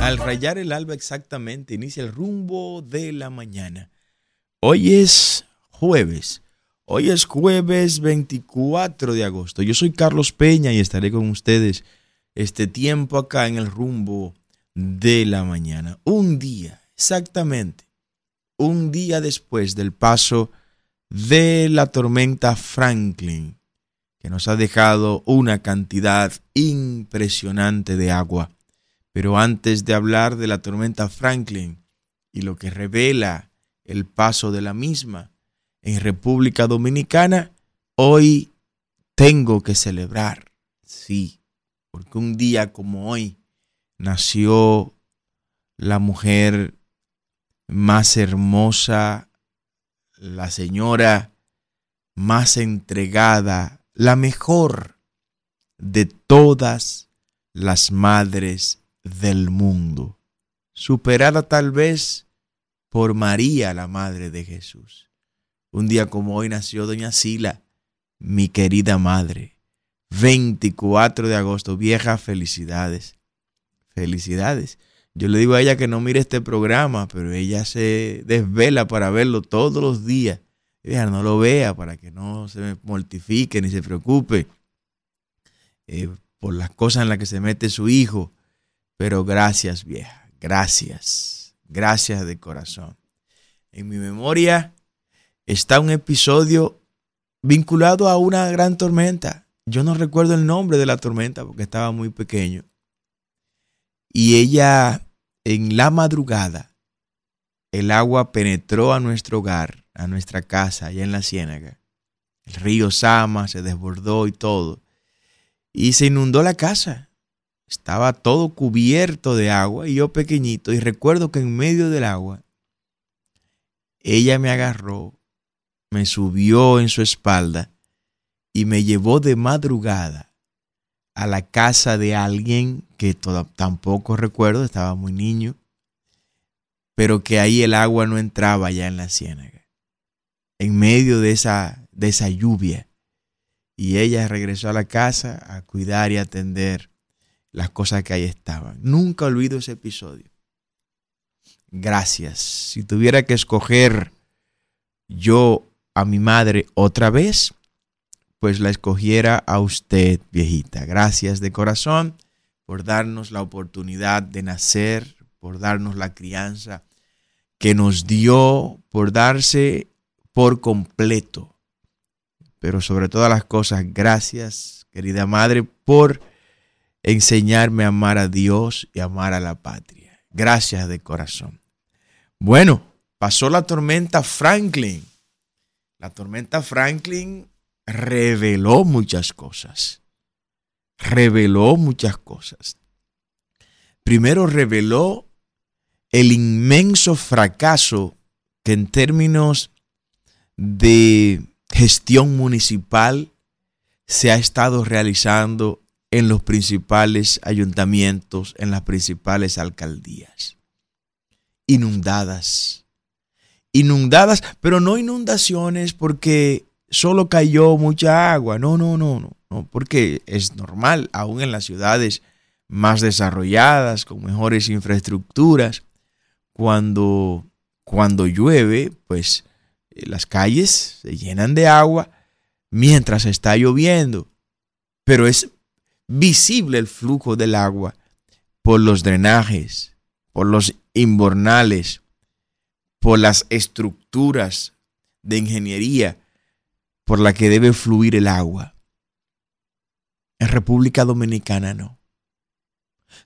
[0.00, 3.90] Al rayar el alba exactamente, inicia el rumbo de la mañana.
[4.60, 6.42] Hoy es jueves.
[6.86, 9.62] Hoy es jueves 24 de agosto.
[9.62, 11.84] Yo soy Carlos Peña y estaré con ustedes
[12.34, 14.34] este tiempo acá en el rumbo
[14.74, 15.98] de la mañana.
[16.04, 17.84] Un día, exactamente,
[18.56, 20.50] un día después del paso
[21.10, 23.58] de la tormenta Franklin,
[24.18, 28.50] que nos ha dejado una cantidad impresionante de agua.
[29.12, 31.84] Pero antes de hablar de la tormenta Franklin
[32.32, 33.50] y lo que revela
[33.84, 35.32] el paso de la misma
[35.82, 37.52] en República Dominicana,
[37.96, 38.52] hoy
[39.16, 40.52] tengo que celebrar,
[40.84, 41.40] sí,
[41.90, 43.38] porque un día como hoy
[43.98, 44.94] nació
[45.76, 46.74] la mujer
[47.66, 49.28] más hermosa,
[50.16, 51.32] la señora
[52.14, 54.98] más entregada, la mejor
[55.78, 57.08] de todas
[57.52, 60.18] las madres del mundo,
[60.72, 62.26] superada tal vez
[62.88, 65.10] por María, la madre de Jesús.
[65.70, 67.62] Un día como hoy nació doña Sila,
[68.18, 69.56] mi querida madre.
[70.10, 73.16] 24 de agosto, viejas felicidades.
[73.94, 74.78] Felicidades.
[75.14, 79.10] Yo le digo a ella que no mire este programa, pero ella se desvela para
[79.10, 80.40] verlo todos los días.
[80.82, 84.46] Ella no lo vea para que no se mortifique ni se preocupe
[85.86, 88.32] eh, por las cosas en las que se mete su hijo.
[89.00, 92.98] Pero gracias, vieja, gracias, gracias de corazón.
[93.72, 94.74] En mi memoria
[95.46, 96.82] está un episodio
[97.40, 99.46] vinculado a una gran tormenta.
[99.64, 102.66] Yo no recuerdo el nombre de la tormenta porque estaba muy pequeño.
[104.12, 105.06] Y ella,
[105.44, 106.76] en la madrugada,
[107.72, 111.80] el agua penetró a nuestro hogar, a nuestra casa, allá en la ciénaga.
[112.44, 114.82] El río Sama se desbordó y todo.
[115.72, 117.09] Y se inundó la casa.
[117.70, 120.72] Estaba todo cubierto de agua y yo pequeñito.
[120.72, 122.42] Y recuerdo que en medio del agua,
[124.00, 125.14] ella me agarró,
[125.90, 127.70] me subió en su espalda
[128.52, 130.32] y me llevó de madrugada
[131.14, 135.54] a la casa de alguien que tampoco recuerdo, estaba muy niño,
[136.96, 139.66] pero que ahí el agua no entraba ya en la ciénaga,
[140.58, 142.88] en medio de esa, de esa lluvia.
[143.76, 146.89] Y ella regresó a la casa a cuidar y atender
[147.52, 148.78] las cosas que ahí estaban.
[148.82, 150.30] Nunca olvido ese episodio.
[151.70, 152.38] Gracias.
[152.38, 154.12] Si tuviera que escoger
[155.08, 157.54] yo a mi madre otra vez,
[158.38, 160.84] pues la escogiera a usted, viejita.
[160.84, 162.16] Gracias de corazón
[162.64, 166.84] por darnos la oportunidad de nacer, por darnos la crianza
[167.58, 169.88] que nos dio, por darse
[170.32, 171.54] por completo.
[172.58, 176.20] Pero sobre todas las cosas, gracias, querida madre, por
[177.02, 180.24] enseñarme a amar a Dios y amar a la patria.
[180.30, 181.60] Gracias de corazón.
[182.38, 182.82] Bueno,
[183.18, 185.04] pasó la tormenta Franklin.
[185.98, 187.48] La tormenta Franklin
[187.86, 190.02] reveló muchas cosas.
[190.98, 192.76] Reveló muchas cosas.
[194.02, 195.26] Primero reveló
[196.10, 198.16] el inmenso fracaso
[198.62, 199.70] que en términos
[200.56, 203.32] de gestión municipal
[204.06, 210.56] se ha estado realizando en los principales ayuntamientos, en las principales alcaldías.
[211.66, 212.84] Inundadas.
[213.72, 218.58] Inundadas, pero no inundaciones porque solo cayó mucha agua.
[218.58, 222.22] No, no, no, no, porque es normal, aún en las ciudades
[222.66, 225.84] más desarrolladas, con mejores infraestructuras,
[226.52, 227.46] cuando,
[227.84, 229.44] cuando llueve, pues
[229.90, 232.10] eh, las calles se llenan de agua
[232.70, 234.28] mientras está lloviendo.
[235.04, 235.50] Pero es
[236.10, 237.94] visible el flujo del agua
[238.62, 239.96] por los drenajes,
[240.32, 242.02] por los inbornales,
[242.98, 244.74] por las estructuras
[245.22, 246.18] de ingeniería
[247.04, 248.74] por la que debe fluir el agua.
[250.40, 252.00] En República Dominicana no.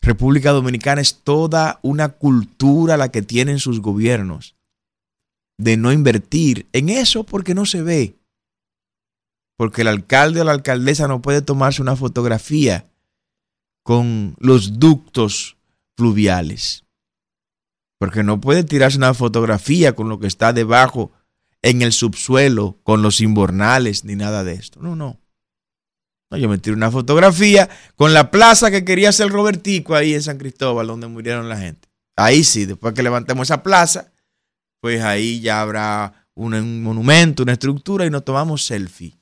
[0.02, 4.56] República Dominicana es toda una cultura la que tienen sus gobiernos
[5.56, 8.18] de no invertir en eso porque no se ve
[9.56, 12.86] porque el alcalde o la alcaldesa no puede tomarse una fotografía
[13.82, 15.56] con los ductos
[15.96, 16.84] fluviales,
[17.98, 21.12] porque no puede tirarse una fotografía con lo que está debajo
[21.62, 24.80] en el subsuelo, con los inbornales, ni nada de esto.
[24.80, 25.18] No, no.
[26.30, 30.38] yo me tiro una fotografía con la plaza que quería hacer Robertico ahí en San
[30.38, 31.88] Cristóbal, donde murieron la gente.
[32.16, 34.12] Ahí sí, después que levantemos esa plaza,
[34.80, 39.18] pues ahí ya habrá un, un monumento, una estructura y nos tomamos selfie.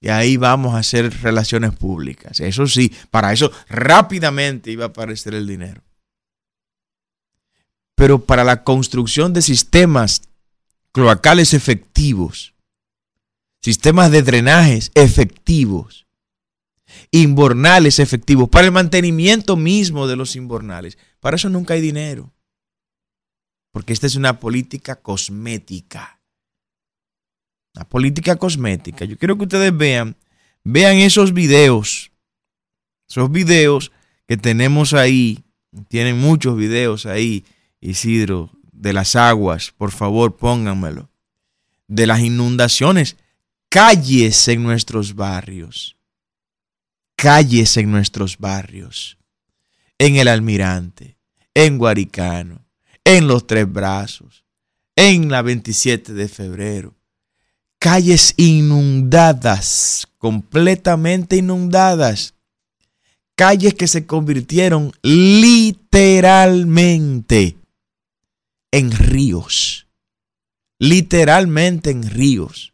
[0.00, 2.40] Y ahí vamos a hacer relaciones públicas.
[2.40, 5.82] Eso sí, para eso rápidamente iba a aparecer el dinero.
[8.00, 10.22] pero para la construcción de sistemas
[10.90, 12.54] cloacales efectivos,
[13.62, 16.06] sistemas de drenajes efectivos,
[17.10, 20.96] inbornales efectivos, para el mantenimiento mismo de los inbornales.
[21.20, 22.32] Para eso nunca hay dinero,
[23.70, 26.19] porque esta es una política cosmética.
[27.84, 29.04] Política cosmética.
[29.04, 30.16] Yo quiero que ustedes vean,
[30.64, 32.10] vean esos videos,
[33.08, 33.92] esos videos
[34.26, 35.44] que tenemos ahí,
[35.88, 37.44] tienen muchos videos ahí,
[37.80, 41.10] Isidro, de las aguas, por favor pónganmelo,
[41.88, 43.16] de las inundaciones,
[43.68, 45.96] calles en nuestros barrios,
[47.16, 49.18] calles en nuestros barrios,
[49.98, 51.18] en el Almirante,
[51.54, 52.64] en Guaricano,
[53.04, 54.44] en los Tres Brazos,
[54.96, 56.94] en la 27 de febrero,
[57.80, 62.34] calles inundadas, completamente inundadas,
[63.34, 67.56] calles que se convirtieron literalmente
[68.70, 69.88] en ríos.
[70.78, 72.72] Literalmente en ríos.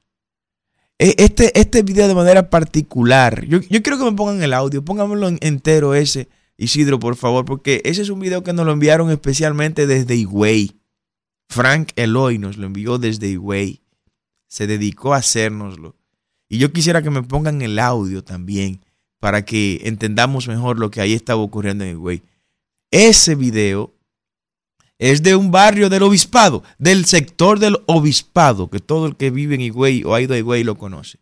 [0.98, 5.28] E, este, este video de manera particular, yo, quiero que me pongan el audio, pónganmelo
[5.40, 9.86] entero ese, Isidro, por favor, porque ese es un video que nos lo enviaron especialmente
[9.86, 10.72] desde Higüey.
[11.48, 13.85] Frank Eloy nos lo envió desde Higüey.
[14.46, 15.96] Se dedicó a hacérnoslo.
[16.48, 18.81] Y yo quisiera que me pongan el audio también
[19.19, 22.22] para que entendamos mejor lo que ahí estaba ocurriendo en Higüey.
[22.90, 23.94] Ese video
[24.98, 29.56] es de un barrio del obispado, del sector del obispado, que todo el que vive
[29.56, 31.19] en Higüey o ha ido a Higüey lo conoce.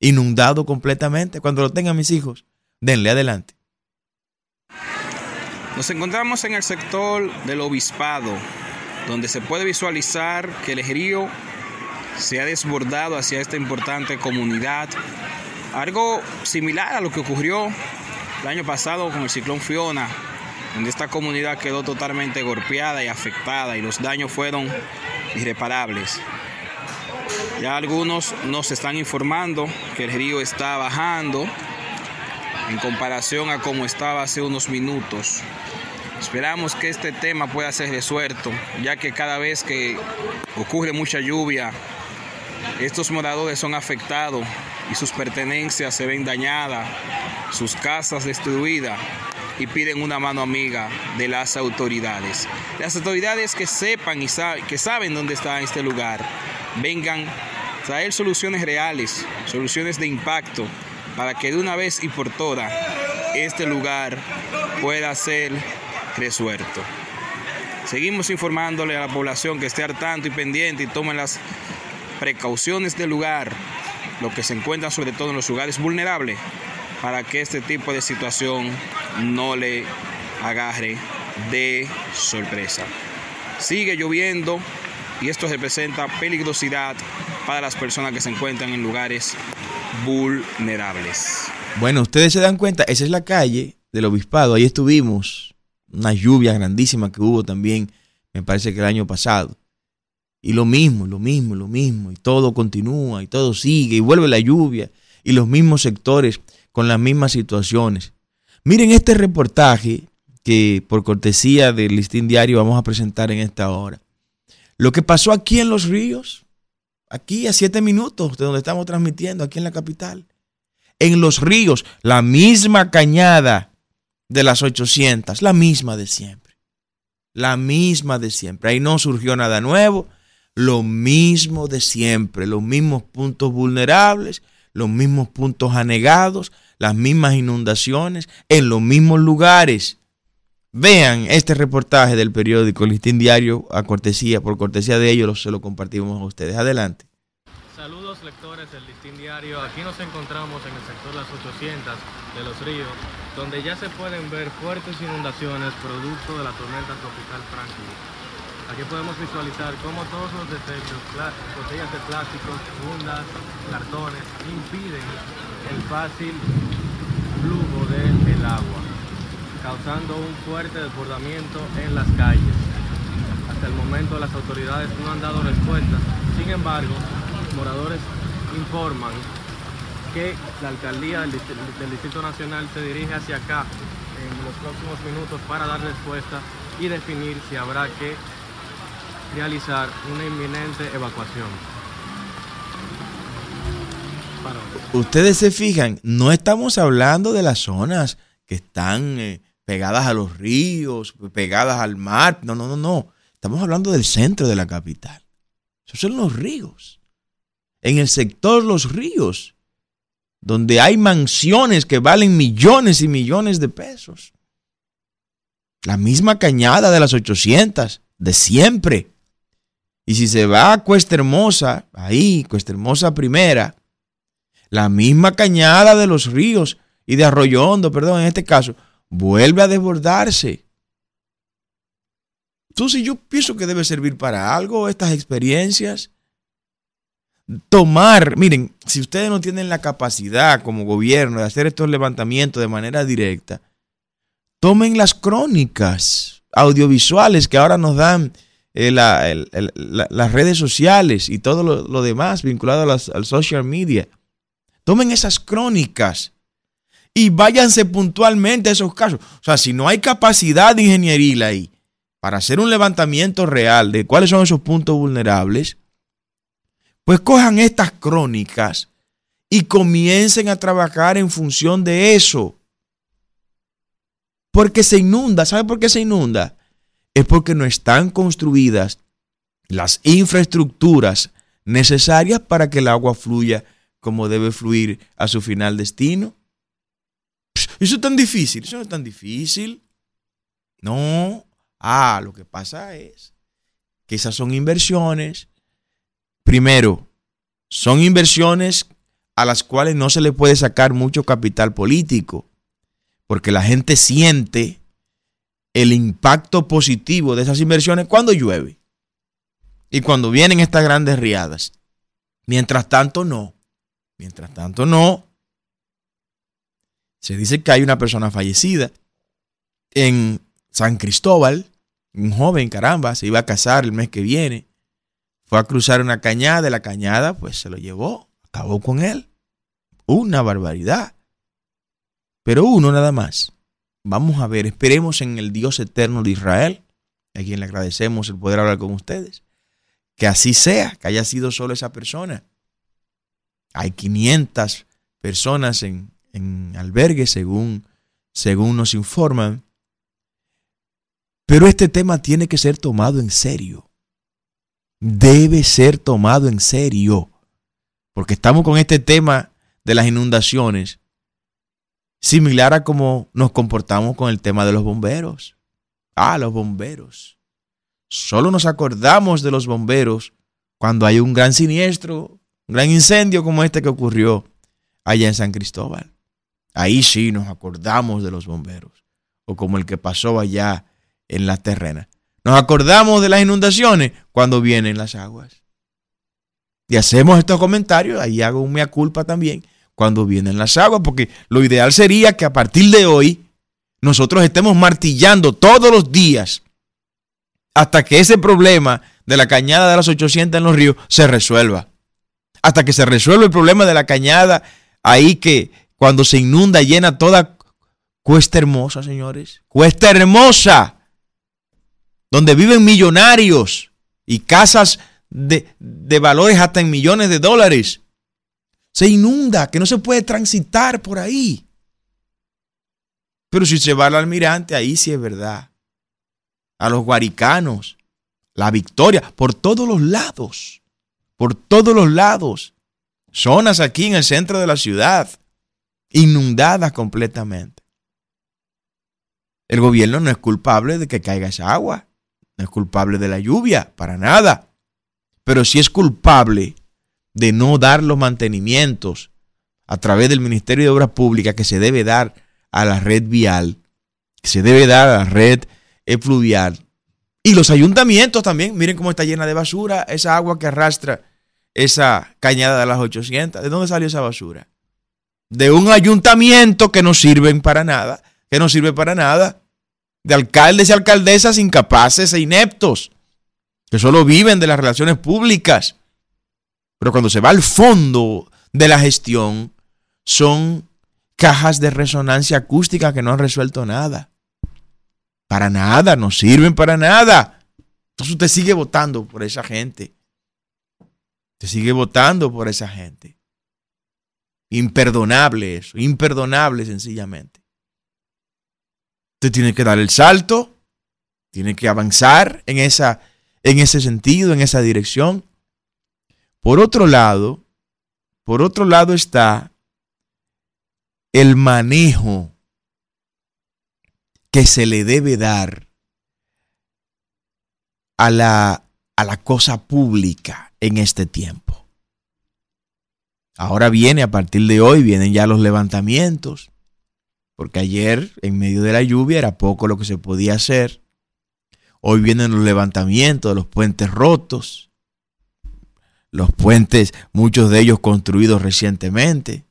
[0.00, 1.40] Inundado completamente.
[1.40, 2.44] Cuando lo tengan mis hijos,
[2.80, 3.54] denle adelante.
[5.76, 8.32] Nos encontramos en el sector del obispado,
[9.08, 11.28] donde se puede visualizar que el río
[12.16, 14.88] se ha desbordado hacia esta importante comunidad.
[15.74, 17.68] Algo similar a lo que ocurrió
[18.42, 20.08] el año pasado con el ciclón Fiona,
[20.74, 24.68] donde esta comunidad quedó totalmente golpeada y afectada y los daños fueron
[25.34, 26.20] irreparables.
[27.60, 31.48] Ya algunos nos están informando que el río está bajando
[32.68, 35.42] en comparación a como estaba hace unos minutos.
[36.20, 38.50] Esperamos que este tema pueda ser resuelto,
[38.82, 39.98] ya que cada vez que
[40.56, 41.72] ocurre mucha lluvia,
[42.80, 44.46] estos moradores son afectados
[44.90, 46.88] y sus pertenencias se ven dañadas,
[47.52, 48.98] sus casas destruidas
[49.58, 52.48] y piden una mano amiga de las autoridades.
[52.78, 54.26] Las autoridades que sepan y
[54.68, 56.20] que saben dónde está este lugar,
[56.82, 60.66] vengan a traer soluciones reales, soluciones de impacto,
[61.16, 62.72] para que de una vez y por todas
[63.34, 64.18] este lugar
[64.80, 65.52] pueda ser
[66.16, 66.82] resuelto.
[67.86, 71.38] Seguimos informándole a la población que esté al tanto y pendiente y tomen las
[72.20, 73.52] precauciones del lugar,
[74.20, 76.38] lo que se encuentra sobre todo en los lugares vulnerables,
[77.02, 78.70] para que este tipo de situación
[79.20, 79.84] no le
[80.42, 80.96] agarre
[81.50, 82.84] de sorpresa.
[83.58, 84.58] Sigue lloviendo
[85.20, 86.96] y esto representa peligrosidad
[87.46, 89.34] para las personas que se encuentran en lugares
[90.04, 91.46] vulnerables.
[91.80, 95.54] Bueno, ustedes se dan cuenta, esa es la calle del obispado, ahí estuvimos,
[95.92, 97.90] una lluvia grandísima que hubo también,
[98.32, 99.56] me parece que el año pasado.
[100.46, 104.28] Y lo mismo, lo mismo, lo mismo, y todo continúa, y todo sigue, y vuelve
[104.28, 104.90] la lluvia,
[105.22, 106.38] y los mismos sectores
[106.70, 108.12] con las mismas situaciones.
[108.62, 110.02] Miren este reportaje
[110.42, 114.02] que por cortesía del listín diario vamos a presentar en esta hora.
[114.76, 116.44] Lo que pasó aquí en Los Ríos,
[117.08, 120.26] aquí a siete minutos de donde estamos transmitiendo, aquí en la capital.
[120.98, 123.70] En Los Ríos, la misma cañada
[124.28, 126.58] de las 800, la misma de siempre.
[127.32, 128.72] La misma de siempre.
[128.72, 130.06] Ahí no surgió nada nuevo,
[130.54, 134.42] lo mismo de siempre, los mismos puntos vulnerables,
[134.72, 139.98] los mismos puntos anegados, las mismas inundaciones en los mismos lugares.
[140.72, 145.60] Vean este reportaje del periódico Listín Diario a cortesía, por cortesía de ellos se lo
[145.60, 146.56] compartimos a ustedes.
[146.56, 147.06] Adelante.
[147.76, 149.60] Saludos lectores del Listín Diario.
[149.60, 151.94] Aquí nos encontramos en el sector Las 800
[152.36, 152.88] de Los Ríos,
[153.36, 158.23] donde ya se pueden ver fuertes inundaciones producto de la tormenta tropical Franklin.
[158.72, 160.98] Aquí podemos visualizar cómo todos los desechos,
[161.56, 162.48] botellas de plástico,
[162.80, 163.22] fundas,
[163.70, 165.04] cartones, impiden
[165.70, 166.32] el fácil
[167.42, 168.80] flujo del agua,
[169.62, 172.56] causando un fuerte desbordamiento en las calles.
[173.52, 175.98] Hasta el momento las autoridades no han dado respuesta,
[176.38, 176.94] sin embargo,
[177.56, 178.00] moradores
[178.56, 179.12] informan
[180.14, 183.66] que la alcaldía del Distrito Nacional se dirige hacia acá
[184.18, 186.40] en los próximos minutos para dar respuesta
[186.80, 188.16] y definir si habrá que
[189.34, 191.48] realizar una inminente evacuación.
[194.92, 200.38] Ustedes se fijan, no estamos hablando de las zonas que están eh, pegadas a los
[200.38, 202.38] ríos, pegadas al mar.
[202.42, 203.08] No, no, no, no.
[203.32, 205.24] Estamos hablando del centro de la capital.
[205.86, 207.00] Esos son los ríos.
[207.82, 209.54] En el sector Los Ríos,
[210.40, 214.32] donde hay mansiones que valen millones y millones de pesos.
[215.82, 219.13] La misma cañada de las 800, de siempre.
[220.06, 223.74] Y si se va a Cuesta Hermosa, ahí, Cuesta Hermosa primera,
[224.68, 228.74] la misma cañada de los ríos y de Arroyo Hondo, perdón, en este caso,
[229.08, 230.64] vuelve a desbordarse.
[232.70, 236.10] Entonces yo pienso que debe servir para algo estas experiencias.
[237.68, 242.68] Tomar, miren, si ustedes no tienen la capacidad como gobierno de hacer estos levantamientos de
[242.68, 243.60] manera directa,
[244.60, 248.32] tomen las crónicas audiovisuales que ahora nos dan
[248.74, 254.08] eh, las redes sociales y todo lo, demás vinculado al social media.
[254.82, 256.32] Tomen esas crónicas
[257.14, 259.20] y váyanse puntualmente a esos casos.
[259.20, 261.70] O sea, si no hay capacidad ingenieril ahí
[262.18, 265.76] para hacer un levantamiento real de cuáles son esos puntos vulnerables,
[267.04, 268.88] pues cojan estas crónicas
[269.48, 272.56] y comiencen a trabajar en función de eso.
[274.50, 275.44] Porque se inunda.
[275.44, 276.56] ¿Sabe por qué se inunda?
[277.14, 278.98] Es porque no están construidas
[279.68, 281.30] las infraestructuras
[281.64, 283.64] necesarias para que el agua fluya
[284.00, 286.34] como debe fluir a su final destino.
[287.80, 289.82] Eso es tan difícil, eso no es tan difícil.
[290.80, 291.46] No.
[291.78, 293.32] Ah, lo que pasa es
[294.06, 295.48] que esas son inversiones.
[296.42, 297.08] Primero,
[297.70, 298.86] son inversiones
[299.36, 302.46] a las cuales no se le puede sacar mucho capital político,
[303.26, 304.80] porque la gente siente
[305.74, 308.78] el impacto positivo de esas inversiones cuando llueve
[309.90, 311.72] y cuando vienen estas grandes riadas.
[312.46, 313.54] Mientras tanto, no.
[314.16, 315.26] Mientras tanto, no.
[317.20, 318.90] Se dice que hay una persona fallecida
[319.90, 320.40] en
[320.70, 321.66] San Cristóbal,
[322.12, 324.68] un joven, caramba, se iba a casar el mes que viene.
[325.46, 329.28] Fue a cruzar una cañada, la cañada pues se lo llevó, acabó con él.
[330.06, 331.14] Una barbaridad.
[332.44, 333.53] Pero uno nada más.
[334.04, 336.82] Vamos a ver, esperemos en el Dios eterno de Israel,
[337.34, 339.42] a quien le agradecemos el poder hablar con ustedes.
[340.14, 342.44] Que así sea, que haya sido solo esa persona.
[343.72, 344.86] Hay 500
[345.20, 346.10] personas en,
[346.76, 347.86] albergue, según,
[348.32, 349.64] según nos informan.
[351.46, 353.90] Pero este tema tiene que ser tomado en serio.
[355.00, 357.30] Debe ser tomado en serio.
[358.12, 359.50] Porque estamos con este tema
[359.82, 361.00] de las inundaciones,
[362.24, 365.56] similar a cómo nos comportamos con el tema de los bomberos.
[366.16, 367.36] Ah, los bomberos.
[368.08, 370.32] Solo nos acordamos de los bomberos
[370.78, 374.44] cuando hay un gran siniestro, un gran incendio como este que ocurrió
[375.04, 376.14] allá en San Cristóbal.
[376.72, 379.04] Ahí sí nos acordamos de los bomberos.
[379.44, 380.86] O como el que pasó allá
[381.28, 382.08] en la terrena.
[382.42, 385.62] Nos acordamos de las inundaciones cuando vienen las aguas.
[386.88, 389.62] Y hacemos estos comentarios, ahí hago un mea culpa también,
[389.94, 393.44] cuando vienen las aguas, porque lo ideal sería que a partir de hoy
[394.00, 396.62] nosotros estemos martillando todos los días
[397.74, 401.88] hasta que ese problema de la cañada de las 800 en los ríos se resuelva.
[402.62, 404.62] Hasta que se resuelva el problema de la cañada
[405.02, 407.56] ahí que, cuando se inunda, llena toda
[408.22, 409.62] Cuesta Hermosa, señores.
[409.68, 410.96] Cuesta Hermosa,
[412.30, 413.90] donde viven millonarios
[414.24, 414.98] y casas
[415.28, 418.00] de, de valores hasta en millones de dólares.
[418.94, 421.66] Se inunda, que no se puede transitar por ahí.
[423.50, 425.70] Pero si se va al almirante, ahí sí es verdad.
[426.78, 427.98] A los guaricanos,
[428.54, 430.82] la victoria, por todos los lados,
[431.36, 432.74] por todos los lados.
[433.32, 435.28] Zonas aquí en el centro de la ciudad
[436.10, 437.82] inundadas completamente.
[439.66, 442.06] El gobierno no es culpable de que caiga esa agua,
[442.56, 444.68] no es culpable de la lluvia, para nada,
[445.42, 446.76] pero sí es culpable
[447.34, 449.30] de no dar los mantenimientos
[449.86, 452.34] a través del Ministerio de Obras Públicas que se debe dar
[452.70, 453.76] a la red vial,
[454.40, 455.64] que se debe dar a la red
[456.20, 456.78] fluvial.
[457.42, 461.22] Y los ayuntamientos también, miren cómo está llena de basura, esa agua que arrastra
[461.74, 463.62] esa cañada de las 800.
[463.62, 464.68] ¿De dónde salió esa basura?
[465.54, 469.62] de un ayuntamiento que no sirven para nada, que no sirve para nada,
[470.24, 473.12] de alcaldes y alcaldesas incapaces e ineptos,
[473.90, 475.96] que solo viven de las relaciones públicas.
[476.98, 479.72] Pero cuando se va al fondo de la gestión,
[480.24, 480.88] son
[481.36, 484.30] cajas de resonancia acústica que no han resuelto nada.
[485.48, 487.60] Para nada, no sirven para nada.
[488.10, 490.14] Entonces usted sigue votando por esa gente.
[491.54, 493.36] Usted sigue votando por esa gente.
[494.70, 497.62] Imperdonable eso, imperdonable sencillamente.
[499.36, 500.76] Usted tiene que dar el salto,
[501.50, 503.20] tiene que avanzar en esa
[503.64, 505.44] en ese sentido, en esa dirección.
[506.64, 507.62] Por otro lado,
[508.42, 509.70] por otro lado está
[511.30, 512.52] el manejo
[514.50, 515.88] que se le debe dar
[518.16, 521.86] a la, a la cosa pública en este tiempo.
[523.58, 526.70] Ahora viene, a partir de hoy, vienen ya los levantamientos,
[527.56, 531.02] porque ayer, en medio de la lluvia, era poco lo que se podía hacer.
[532.00, 534.93] Hoy vienen los levantamientos de los puentes rotos,
[536.34, 539.62] los puentes, muchos de ellos construidos recientemente,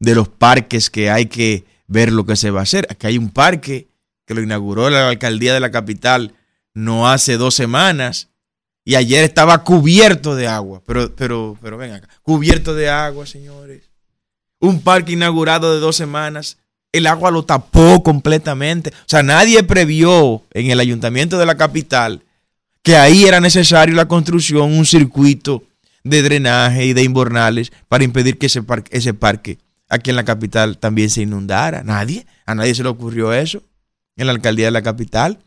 [0.00, 2.88] de los parques que hay que ver lo que se va a hacer.
[2.90, 3.86] Aquí hay un parque
[4.26, 6.34] que lo inauguró la alcaldía de la capital
[6.72, 8.30] no hace dos semanas
[8.84, 10.82] y ayer estaba cubierto de agua.
[10.84, 13.84] Pero, pero, pero ven acá, cubierto de agua, señores.
[14.58, 16.58] Un parque inaugurado de dos semanas
[16.90, 18.90] el agua lo tapó completamente.
[18.90, 22.24] O sea, nadie previó en el ayuntamiento de la capital
[22.84, 25.64] que ahí era necesario la construcción, un circuito
[26.04, 30.24] de drenaje y de inbornales para impedir que ese parque, ese parque aquí en la
[30.24, 31.82] capital también se inundara.
[31.82, 33.62] Nadie, a nadie se le ocurrió eso
[34.16, 35.38] en la alcaldía de la capital.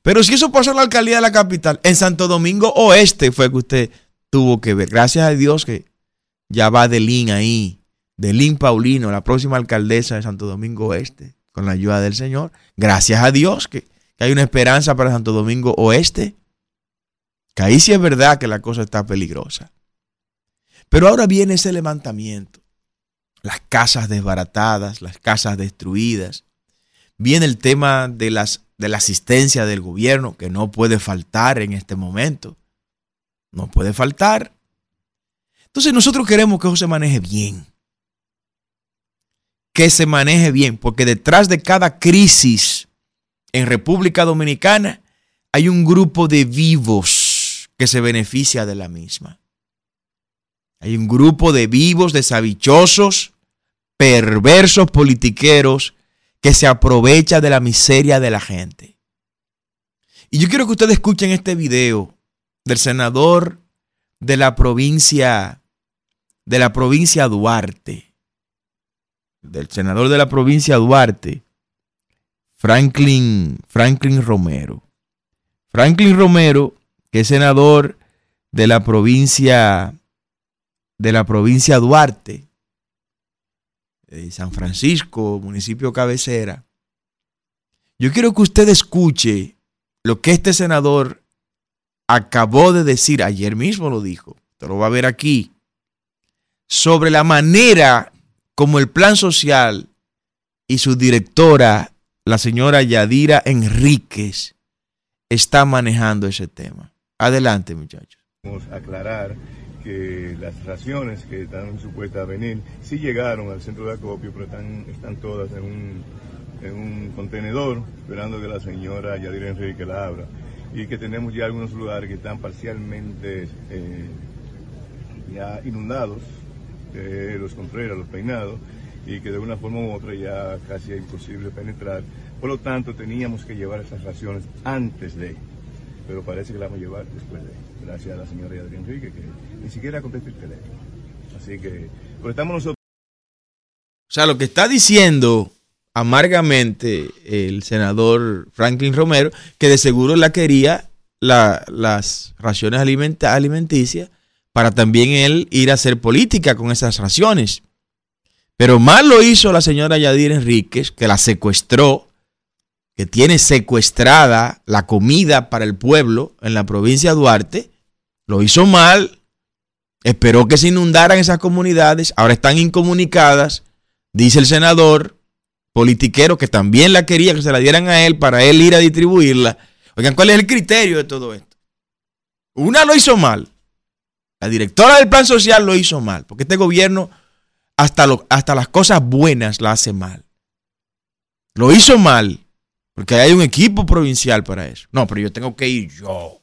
[0.00, 3.50] Pero si eso pasó en la alcaldía de la capital, en Santo Domingo Oeste fue
[3.50, 3.90] que usted
[4.30, 4.88] tuvo que ver.
[4.88, 5.84] Gracias a Dios que
[6.48, 7.80] ya va Delín ahí
[8.16, 12.52] de Lynn Paulino, la próxima alcaldesa de Santo Domingo Oeste, con la ayuda del Señor.
[12.74, 13.86] Gracias a Dios que,
[14.18, 16.34] hay una esperanza para Santo Domingo Oeste.
[17.54, 19.72] Que ahí sí es verdad que la cosa está peligrosa.
[20.88, 22.60] Pero ahora viene ese levantamiento.
[23.42, 26.44] Las casas desbaratadas, las casas destruidas.
[27.16, 31.72] Viene el tema de, las, de la asistencia del gobierno, que no puede faltar en
[31.72, 32.56] este momento.
[33.52, 34.52] No puede faltar.
[35.66, 37.66] Entonces nosotros queremos que eso se maneje bien
[39.76, 42.85] que se maneje bien, porque detrás de cada crisis
[43.52, 45.02] en República Dominicana
[45.52, 49.40] hay un grupo de vivos que se beneficia de la misma.
[50.80, 53.32] Hay un grupo de vivos, de sabichosos,
[53.96, 55.94] perversos politiqueros
[56.40, 58.98] que se aprovecha de la miseria de la gente.
[60.30, 62.14] Y yo quiero que ustedes escuchen este video
[62.64, 63.60] del senador
[64.20, 65.62] de la provincia
[66.44, 68.06] de la provincia Duarte
[69.50, 71.42] del senador de la provincia Duarte,
[72.56, 74.82] Franklin, Franklin Romero.
[75.70, 76.74] Franklin Romero,
[77.10, 77.98] que es senador
[78.50, 79.94] de la provincia
[80.98, 82.48] de la provincia Duarte,
[84.06, 86.64] de San Francisco, municipio cabecera.
[87.98, 89.56] Yo quiero que usted escuche
[90.02, 91.22] lo que este senador
[92.06, 95.52] acabó de decir, ayer mismo lo dijo, te lo va a ver aquí,
[96.68, 98.12] sobre la manera
[98.54, 99.88] como el plan social
[100.68, 101.92] y su directora,
[102.26, 104.56] la señora Yadira Enríquez,
[105.30, 106.92] está manejando ese tema.
[107.18, 108.20] Adelante, muchachos.
[108.42, 109.36] Vamos a aclarar
[109.84, 114.44] que las raciones que están supuestas a venir sí llegaron al centro de acopio, pero
[114.44, 116.04] están, todas en un,
[116.62, 120.26] en un contenedor esperando que la señora Yadira Enríquez la abra.
[120.74, 124.08] Y que tenemos ya algunos lugares que están parcialmente eh,
[125.32, 126.22] ya inundados
[127.38, 128.58] los Contreras, los Peinados,
[129.06, 132.02] y que de una forma u otra ya casi es imposible penetrar.
[132.40, 135.36] Por lo tanto, teníamos que llevar esas raciones antes de,
[136.06, 137.50] pero parece que la vamos a llevar después de,
[137.84, 139.22] gracias a la señora Adrián Enrique, que
[139.62, 140.78] ni siquiera contesta el teléfono.
[141.36, 141.88] Así que,
[142.20, 142.76] pues estamos nosotros.
[144.08, 145.52] O sea, lo que está diciendo
[145.94, 150.90] amargamente el senador Franklin Romero, que de seguro la quería
[151.20, 154.10] las raciones alimenticias
[154.52, 157.62] para también él ir a hacer política con esas raciones.
[158.56, 162.08] Pero mal lo hizo la señora Yadir Enríquez, que la secuestró,
[162.96, 167.70] que tiene secuestrada la comida para el pueblo en la provincia de Duarte.
[168.26, 169.20] Lo hizo mal,
[170.02, 173.64] esperó que se inundaran esas comunidades, ahora están incomunicadas,
[174.14, 175.18] dice el senador
[175.74, 178.78] politiquero que también la quería que se la dieran a él para él ir a
[178.78, 179.58] distribuirla.
[179.94, 181.58] Oigan, ¿cuál es el criterio de todo esto?
[182.54, 183.46] Una lo hizo mal,
[184.40, 187.10] la directora del plan social lo hizo mal, porque este gobierno
[187.76, 190.24] hasta, lo, hasta las cosas buenas la hace mal.
[191.54, 192.40] Lo hizo mal,
[192.94, 194.88] porque hay un equipo provincial para eso.
[194.92, 196.42] No, pero yo tengo que ir yo.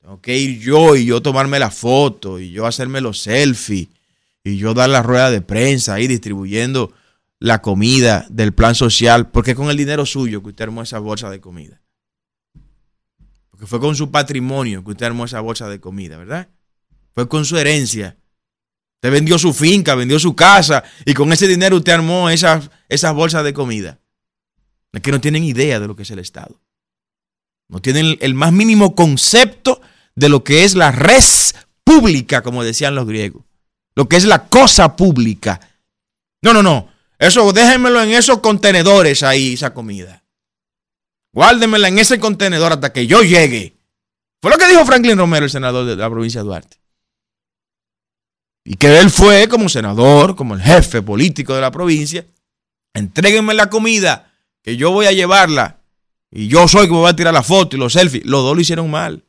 [0.00, 3.88] Tengo que ir yo y yo tomarme la foto y yo hacerme los selfies
[4.42, 6.92] y yo dar la rueda de prensa ahí distribuyendo
[7.38, 11.30] la comida del plan social, porque con el dinero suyo que usted armó esa bolsa
[11.30, 11.80] de comida.
[13.50, 16.48] Porque fue con su patrimonio que usted armó esa bolsa de comida, ¿verdad?
[17.12, 18.16] Fue con su herencia.
[19.04, 22.70] Usted vendió su finca, vendió su casa y con ese dinero usted armó esas,
[23.14, 23.98] bolsas de comida.
[24.94, 26.58] Es que no tienen idea de lo que es el Estado.
[27.68, 29.82] No tienen el más mínimo concepto
[30.14, 33.44] de lo que es la res pública, como decían los griegos.
[33.94, 35.60] Lo que es la cosa pública.
[36.40, 36.88] No, no, no.
[37.18, 40.24] Eso déjenmelo en esos contenedores ahí, esa comida.
[41.34, 43.76] Guárdemela en ese contenedor hasta que yo llegue.
[44.40, 46.83] Fue lo que dijo Franklin Romero, el senador de la provincia de Duarte.
[48.64, 52.24] Y que él fue como senador, como el jefe político de la provincia.
[52.94, 55.80] Entréguenme la comida, que yo voy a llevarla.
[56.30, 58.24] Y yo soy que me voy a tirar la foto y los selfies.
[58.24, 59.22] Los dos lo hicieron mal.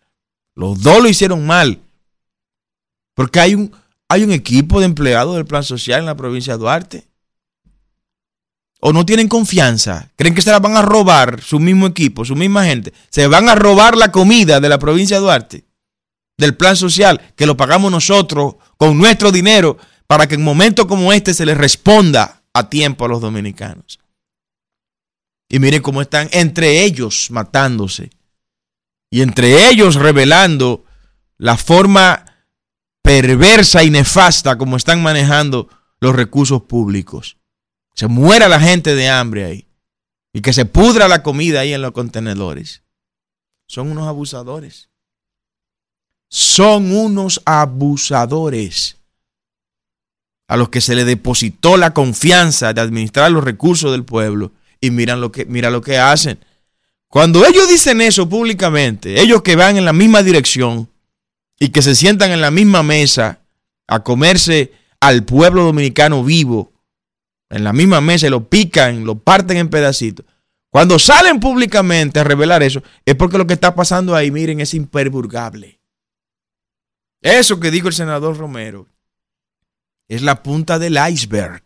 [0.56, 1.82] Los dos lo hicieron mal.
[3.14, 3.72] Porque hay un,
[4.08, 7.08] hay un equipo de empleados del plan social en la provincia de Duarte.
[8.80, 10.12] O no tienen confianza.
[10.16, 12.94] Creen que se la van a robar su mismo equipo, su misma gente.
[13.10, 15.66] Se van a robar la comida de la provincia de Duarte.
[16.38, 21.14] Del plan social que lo pagamos nosotros con nuestro dinero para que en momentos como
[21.14, 24.00] este se les responda a tiempo a los dominicanos.
[25.50, 28.10] Y miren cómo están entre ellos matándose.
[29.12, 30.86] Y entre ellos revelando
[31.38, 32.26] la forma
[33.02, 37.38] perversa y nefasta como están manejando los recursos públicos.
[37.94, 39.68] Se muera la gente de hambre ahí.
[40.34, 42.84] Y que se pudra la comida ahí en los contenedores.
[43.68, 44.90] Son unos abusadores.
[46.30, 48.98] Son unos abusadores
[50.48, 54.92] a los que se le depositó la confianza de administrar los recursos del pueblo y
[54.92, 56.40] miran lo que, mira lo que hacen.
[57.08, 60.90] Cuando ellos dicen eso públicamente, ellos que van en la misma dirección
[61.60, 63.40] y que se sientan en la misma mesa
[63.88, 66.74] a comerse al pueblo dominicano vivo,
[67.50, 70.26] en la misma mesa y lo pican, lo parten en pedacitos.
[70.70, 74.74] Cuando salen públicamente a revelar eso, es porque lo que está pasando ahí, miren, es
[74.74, 75.75] imperburgable.
[77.26, 78.86] Eso que dijo el senador Romero
[80.08, 81.64] es la punta del iceberg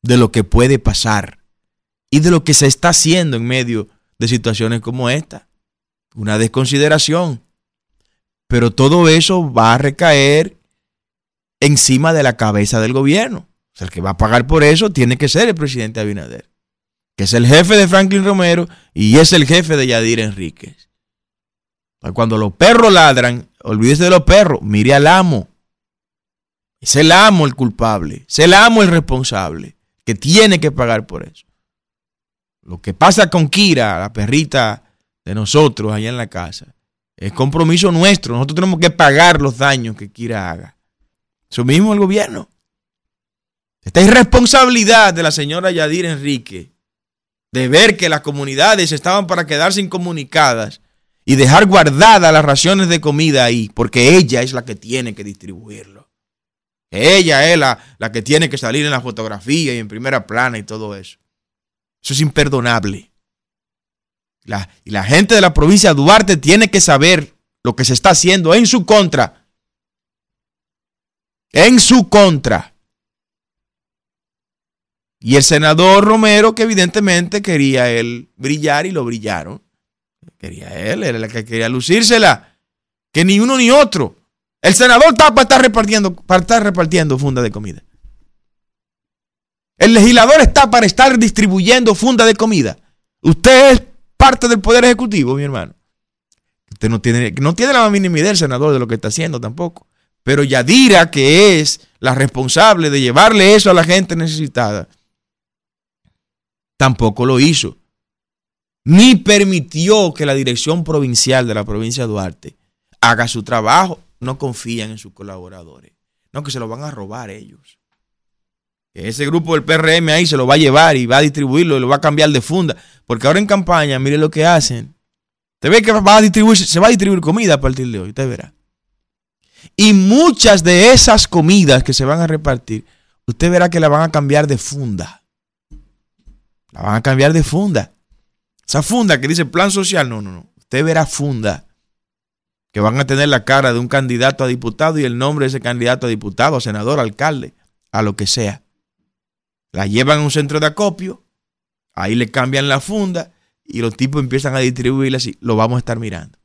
[0.00, 1.40] de lo que puede pasar
[2.08, 3.86] y de lo que se está haciendo en medio
[4.18, 5.46] de situaciones como esta.
[6.14, 7.42] Una desconsideración.
[8.46, 10.56] Pero todo eso va a recaer
[11.60, 13.40] encima de la cabeza del gobierno.
[13.74, 16.48] O sea, el que va a pagar por eso tiene que ser el presidente Abinader,
[17.14, 20.88] que es el jefe de Franklin Romero y es el jefe de Yadir Enríquez.
[22.14, 25.48] Cuando los perros ladran, olvídese de los perros, mire al amo.
[26.80, 31.24] Es el amo el culpable, es el amo el responsable, que tiene que pagar por
[31.24, 31.46] eso.
[32.62, 34.84] Lo que pasa con Kira, la perrita
[35.24, 36.74] de nosotros allá en la casa,
[37.16, 38.34] es compromiso nuestro.
[38.34, 40.76] Nosotros tenemos que pagar los daños que Kira haga.
[41.50, 42.48] Eso mismo el gobierno.
[43.82, 46.72] Esta irresponsabilidad de la señora Yadir Enrique
[47.52, 50.80] de ver que las comunidades estaban para quedarse incomunicadas
[51.28, 55.24] y dejar guardadas las raciones de comida ahí, porque ella es la que tiene que
[55.24, 56.08] distribuirlo.
[56.88, 60.56] Ella es la, la que tiene que salir en la fotografía y en primera plana
[60.56, 61.18] y todo eso.
[62.00, 63.10] Eso es imperdonable.
[64.84, 67.34] y la gente de la provincia de Duarte tiene que saber
[67.64, 69.48] lo que se está haciendo en su contra.
[71.50, 72.72] En su contra.
[75.18, 79.65] Y el senador Romero, que evidentemente quería él brillar y lo brillaron.
[80.38, 82.56] Quería él, era el que quería lucírsela.
[83.12, 84.16] Que ni uno ni otro.
[84.60, 87.82] El senador está para estar repartiendo, para estar repartiendo funda de comida.
[89.78, 92.78] El legislador está para estar distribuyendo funda de comida.
[93.20, 93.82] Usted es
[94.16, 95.74] parte del Poder Ejecutivo, mi hermano.
[96.72, 99.40] Usted no tiene, no tiene la mínima idea el senador de lo que está haciendo
[99.40, 99.86] tampoco.
[100.22, 104.88] Pero Yadira, que es la responsable de llevarle eso a la gente necesitada,
[106.76, 107.76] tampoco lo hizo.
[108.86, 112.56] Ni permitió que la dirección provincial de la provincia de Duarte
[113.00, 114.00] haga su trabajo.
[114.20, 115.92] No confían en sus colaboradores.
[116.32, 117.78] No, que se lo van a robar ellos
[119.04, 121.80] ese grupo del PRM ahí se lo va a llevar y va a distribuirlo y
[121.80, 122.76] lo va a cambiar de funda.
[123.06, 124.94] Porque ahora en campaña, mire lo que hacen.
[125.56, 125.92] Usted ve que
[126.56, 128.54] se va a distribuir comida a partir de hoy, usted verá.
[129.76, 132.86] Y muchas de esas comidas que se van a repartir,
[133.26, 135.22] usted verá que la van a cambiar de funda.
[136.72, 137.92] La van a cambiar de funda.
[138.66, 140.52] Esa funda que dice plan social, no, no, no.
[140.56, 141.66] Usted verá funda
[142.72, 145.48] que van a tener la cara de un candidato a diputado y el nombre de
[145.48, 147.54] ese candidato a diputado, senador, alcalde,
[147.90, 148.64] a lo que sea.
[149.72, 151.24] La llevan a un centro de acopio,
[151.94, 153.32] ahí le cambian la funda
[153.64, 155.36] y los tipos empiezan a distribuirla así.
[155.40, 156.38] Lo vamos a estar mirando.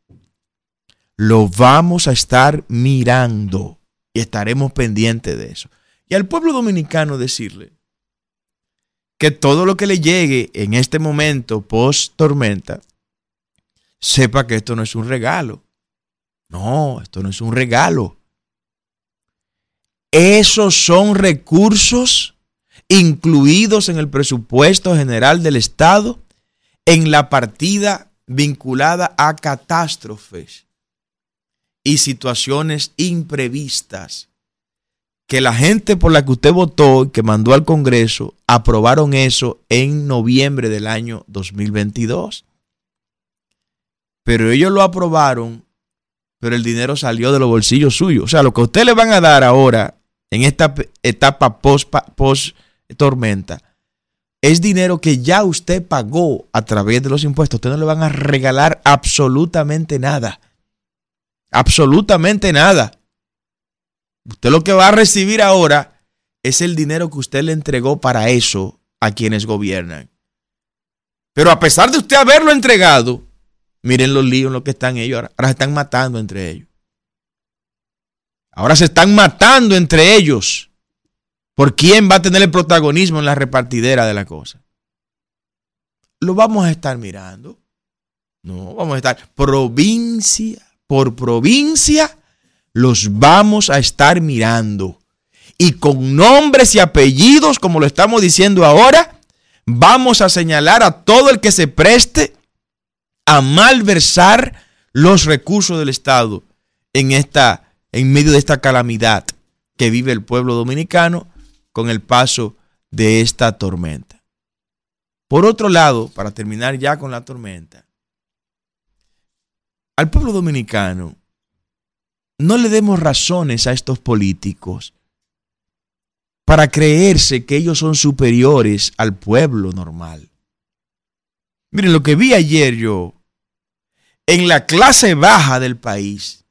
[1.18, 3.80] Lo vamos a estar mirando
[4.14, 5.70] y estaremos pendientes de eso.
[6.08, 7.74] Y al pueblo dominicano decirle
[9.22, 12.82] que todo lo que le llegue en este momento post tormenta,
[14.00, 15.62] sepa que esto no es un regalo.
[16.50, 18.18] No, esto no es un regalo.
[20.10, 22.34] Esos son recursos
[22.88, 26.18] incluidos en el presupuesto general del Estado
[26.86, 30.66] en la partida vinculada a catástrofes
[31.84, 34.31] y situaciones imprevistas
[35.32, 39.62] que la gente por la que usted votó y que mandó al Congreso aprobaron eso
[39.70, 42.44] en noviembre del año 2022.
[44.26, 45.64] Pero ellos lo aprobaron,
[46.42, 48.26] pero el dinero salió de los bolsillos suyos.
[48.26, 49.96] O sea, lo que usted le van a dar ahora
[50.32, 52.58] en esta etapa post, post
[52.98, 53.64] tormenta
[54.42, 57.60] es dinero que ya usted pagó a través de los impuestos.
[57.60, 60.42] Usted no le van a regalar absolutamente nada.
[61.52, 62.92] Absolutamente nada.
[64.26, 66.04] Usted lo que va a recibir ahora
[66.44, 70.10] es el dinero que usted le entregó para eso a quienes gobiernan.
[71.34, 73.24] Pero a pesar de usted haberlo entregado,
[73.82, 75.18] miren los líos en los que están ellos.
[75.18, 76.68] Ahora, ahora se están matando entre ellos.
[78.52, 80.72] Ahora se están matando entre ellos
[81.56, 84.62] por quién va a tener el protagonismo en la repartidera de la cosa.
[86.20, 87.60] Lo vamos a estar mirando.
[88.44, 92.18] No, vamos a estar provincia por provincia,
[92.74, 95.00] los vamos a estar mirando.
[95.58, 99.20] Y con nombres y apellidos, como lo estamos diciendo ahora,
[99.66, 102.34] vamos a señalar a todo el que se preste
[103.26, 106.44] a malversar los recursos del Estado
[106.94, 109.26] en, esta, en medio de esta calamidad
[109.78, 111.28] que vive el pueblo dominicano
[111.72, 112.56] con el paso
[112.90, 114.22] de esta tormenta.
[115.28, 117.86] Por otro lado, para terminar ya con la tormenta,
[119.96, 121.16] al pueblo dominicano
[122.42, 124.94] no le demos razones a estos políticos
[126.46, 130.30] para creerse que ellos son superiores al pueblo normal.
[131.72, 133.14] Miren, lo que vi ayer yo
[134.26, 136.44] en la clase baja del país,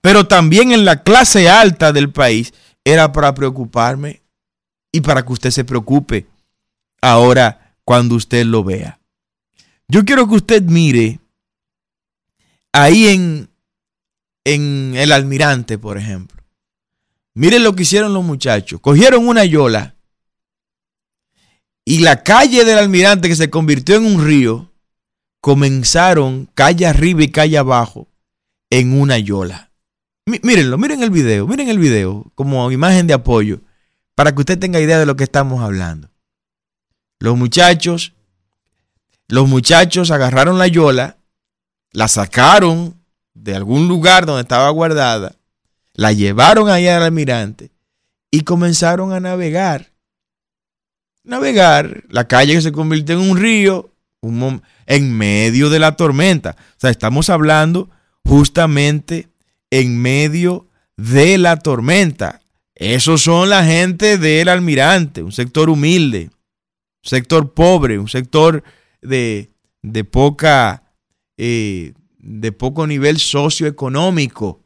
[0.00, 2.54] pero también en la clase alta del país,
[2.84, 4.22] era para preocuparme
[4.92, 6.26] y para que usted se preocupe
[7.02, 8.98] ahora cuando usted lo vea.
[9.88, 11.20] Yo quiero que usted mire
[12.72, 13.47] ahí en,
[14.54, 16.42] en el almirante, por ejemplo.
[17.34, 18.80] Miren lo que hicieron los muchachos.
[18.80, 19.94] Cogieron una yola
[21.84, 24.72] y la calle del almirante que se convirtió en un río,
[25.40, 28.08] comenzaron calle arriba y calle abajo
[28.70, 29.72] en una yola.
[30.26, 33.60] mírenlo, miren el video, miren el video como imagen de apoyo
[34.14, 36.10] para que usted tenga idea de lo que estamos hablando.
[37.20, 38.14] Los muchachos,
[39.28, 41.18] los muchachos agarraron la yola
[41.92, 42.97] la sacaron
[43.42, 45.36] de algún lugar donde estaba guardada,
[45.94, 47.70] la llevaron allá al almirante
[48.30, 49.92] y comenzaron a navegar.
[51.24, 53.92] Navegar, la calle que se convirtió en un río
[54.86, 56.56] en medio de la tormenta.
[56.58, 57.90] O sea, estamos hablando
[58.24, 59.28] justamente
[59.70, 62.40] en medio de la tormenta.
[62.74, 66.30] Esos son la gente del almirante, un sector humilde,
[67.04, 68.62] un sector pobre, un sector
[69.02, 69.50] de,
[69.82, 70.84] de poca
[71.36, 74.64] eh, de poco nivel socioeconómico.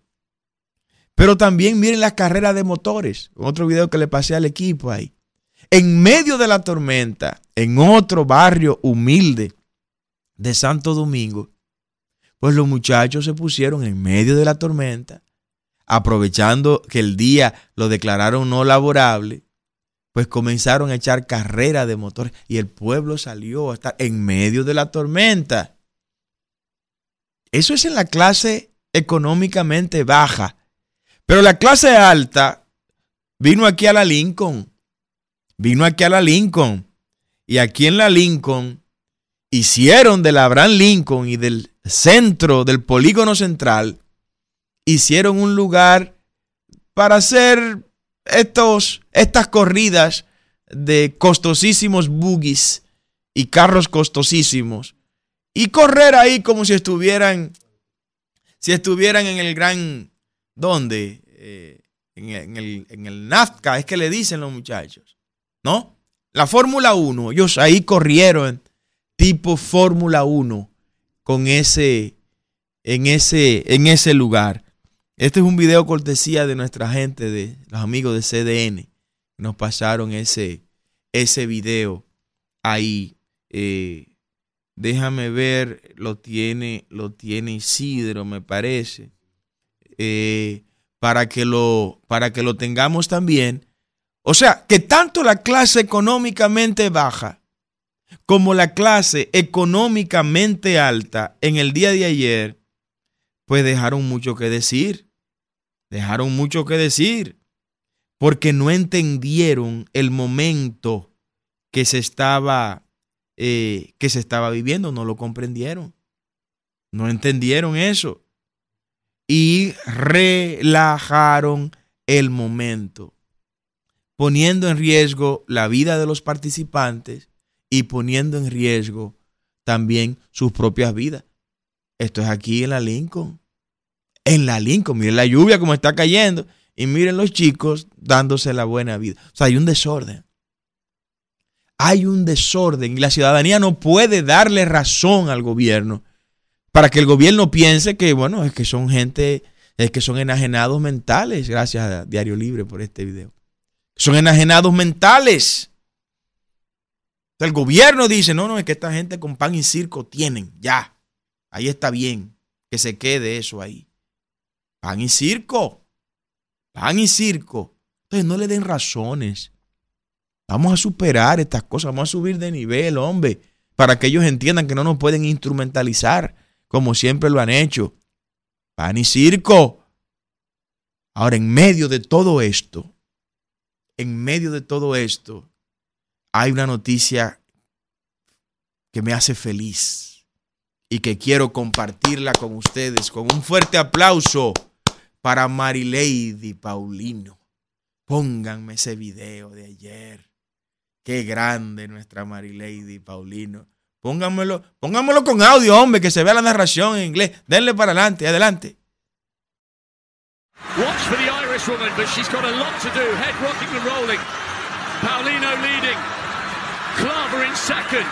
[1.15, 3.31] Pero también miren las carreras de motores.
[3.35, 5.15] Otro video que le pasé al equipo ahí.
[5.71, 9.53] En medio de la tormenta, en otro barrio humilde
[10.37, 11.51] de Santo Domingo,
[12.39, 15.23] pues los muchachos se pusieron en medio de la tormenta,
[15.87, 19.45] aprovechando que el día lo declararon no laborable,
[20.13, 24.65] pues comenzaron a echar carreras de motores y el pueblo salió a estar en medio
[24.65, 25.77] de la tormenta.
[27.53, 30.57] Eso es en la clase económicamente baja.
[31.27, 32.67] Pero la clase alta
[33.39, 34.73] vino aquí a la Lincoln.
[35.59, 36.87] Vino aquí a la Lincoln.
[37.47, 38.83] Y aquí en la Lincoln
[39.51, 44.01] hicieron de la Abraham Lincoln y del centro del polígono central,
[44.87, 46.17] hicieron un lugar
[46.95, 47.85] para hacer
[48.25, 50.25] estos, estas corridas
[50.69, 52.85] de costosísimos buggies
[53.35, 54.95] y carros costosísimos
[55.55, 57.53] y correr ahí como si estuvieran,
[58.59, 60.11] si estuvieran en el gran,
[60.55, 61.21] ¿dónde?
[61.27, 61.81] Eh,
[62.15, 63.33] en, el, en el
[63.79, 65.17] es que le dicen los muchachos,
[65.63, 65.97] ¿no?
[66.33, 68.63] La Fórmula 1, ellos ahí corrieron
[69.17, 70.71] tipo Fórmula 1
[71.23, 72.17] con ese,
[72.85, 74.65] en ese, en ese lugar.
[75.17, 78.23] Este es un video cortesía de nuestra gente, de los amigos de
[78.73, 78.89] CDN.
[79.37, 80.63] Nos pasaron ese,
[81.13, 82.05] ese video
[82.63, 83.17] ahí.
[83.51, 84.12] Eh,
[84.77, 89.13] Déjame ver, lo tiene, lo tiene Isidro, me parece.
[89.99, 90.65] Eh,
[90.99, 93.67] para, que lo, para que lo tengamos también.
[94.23, 97.43] O sea, que tanto la clase económicamente baja
[98.27, 102.61] como la clase económicamente alta en el día de ayer,
[103.47, 105.11] pues dejaron mucho que decir.
[105.91, 107.39] Dejaron mucho que decir.
[108.19, 111.13] Porque no entendieron el momento
[111.73, 112.87] que se estaba
[113.45, 115.93] eh, que se estaba viviendo, no lo comprendieron.
[116.93, 118.23] No entendieron eso.
[119.27, 121.73] Y relajaron
[122.07, 123.15] el momento,
[124.15, 127.31] poniendo en riesgo la vida de los participantes
[127.69, 129.19] y poniendo en riesgo
[129.65, 131.25] también sus propias vidas.
[131.99, 133.41] Esto es aquí en la Lincoln.
[134.25, 138.67] En la Lincoln, miren la lluvia como está cayendo y miren los chicos dándose la
[138.67, 139.21] buena vida.
[139.33, 140.25] O sea, hay un desorden.
[141.85, 146.05] Hay un desorden y la ciudadanía no puede darle razón al gobierno
[146.71, 149.43] para que el gobierno piense que, bueno, es que son gente,
[149.77, 151.49] es que son enajenados mentales.
[151.49, 153.33] Gracias a Diario Libre por este video.
[153.97, 155.73] Son enajenados mentales.
[157.41, 160.97] El gobierno dice, no, no, es que esta gente con pan y circo tienen, ya.
[161.51, 162.37] Ahí está bien,
[162.71, 163.89] que se quede eso ahí.
[164.79, 165.85] Pan y circo.
[166.71, 167.75] Pan y circo.
[168.05, 169.52] Entonces no le den razones.
[170.49, 173.41] Vamos a superar estas cosas, vamos a subir de nivel, hombre,
[173.77, 176.35] para que ellos entiendan que no nos pueden instrumentalizar
[176.69, 177.95] como siempre lo han hecho.
[178.75, 179.85] Pan y circo.
[181.15, 182.95] Ahora, en medio de todo esto,
[183.99, 185.51] en medio de todo esto,
[186.33, 187.43] hay una noticia
[188.91, 190.27] que me hace feliz
[190.89, 194.55] y que quiero compartirla con ustedes con un fuerte aplauso
[195.21, 197.39] para Marilady Paulino.
[198.07, 200.32] Pónganme ese video de ayer.
[201.05, 203.67] Qué grande nuestra Marilady Paulino.
[204.03, 207.43] Pónganmelo con audio, hombre, que se vea la narración en inglés.
[207.47, 208.77] Denle para adelante, adelante.
[210.79, 213.07] Watch for the Irish woman, but she's got a lot to do.
[213.19, 214.21] Head rocking and rolling.
[215.03, 215.99] Paulino leading.
[216.99, 218.07] Claver in second.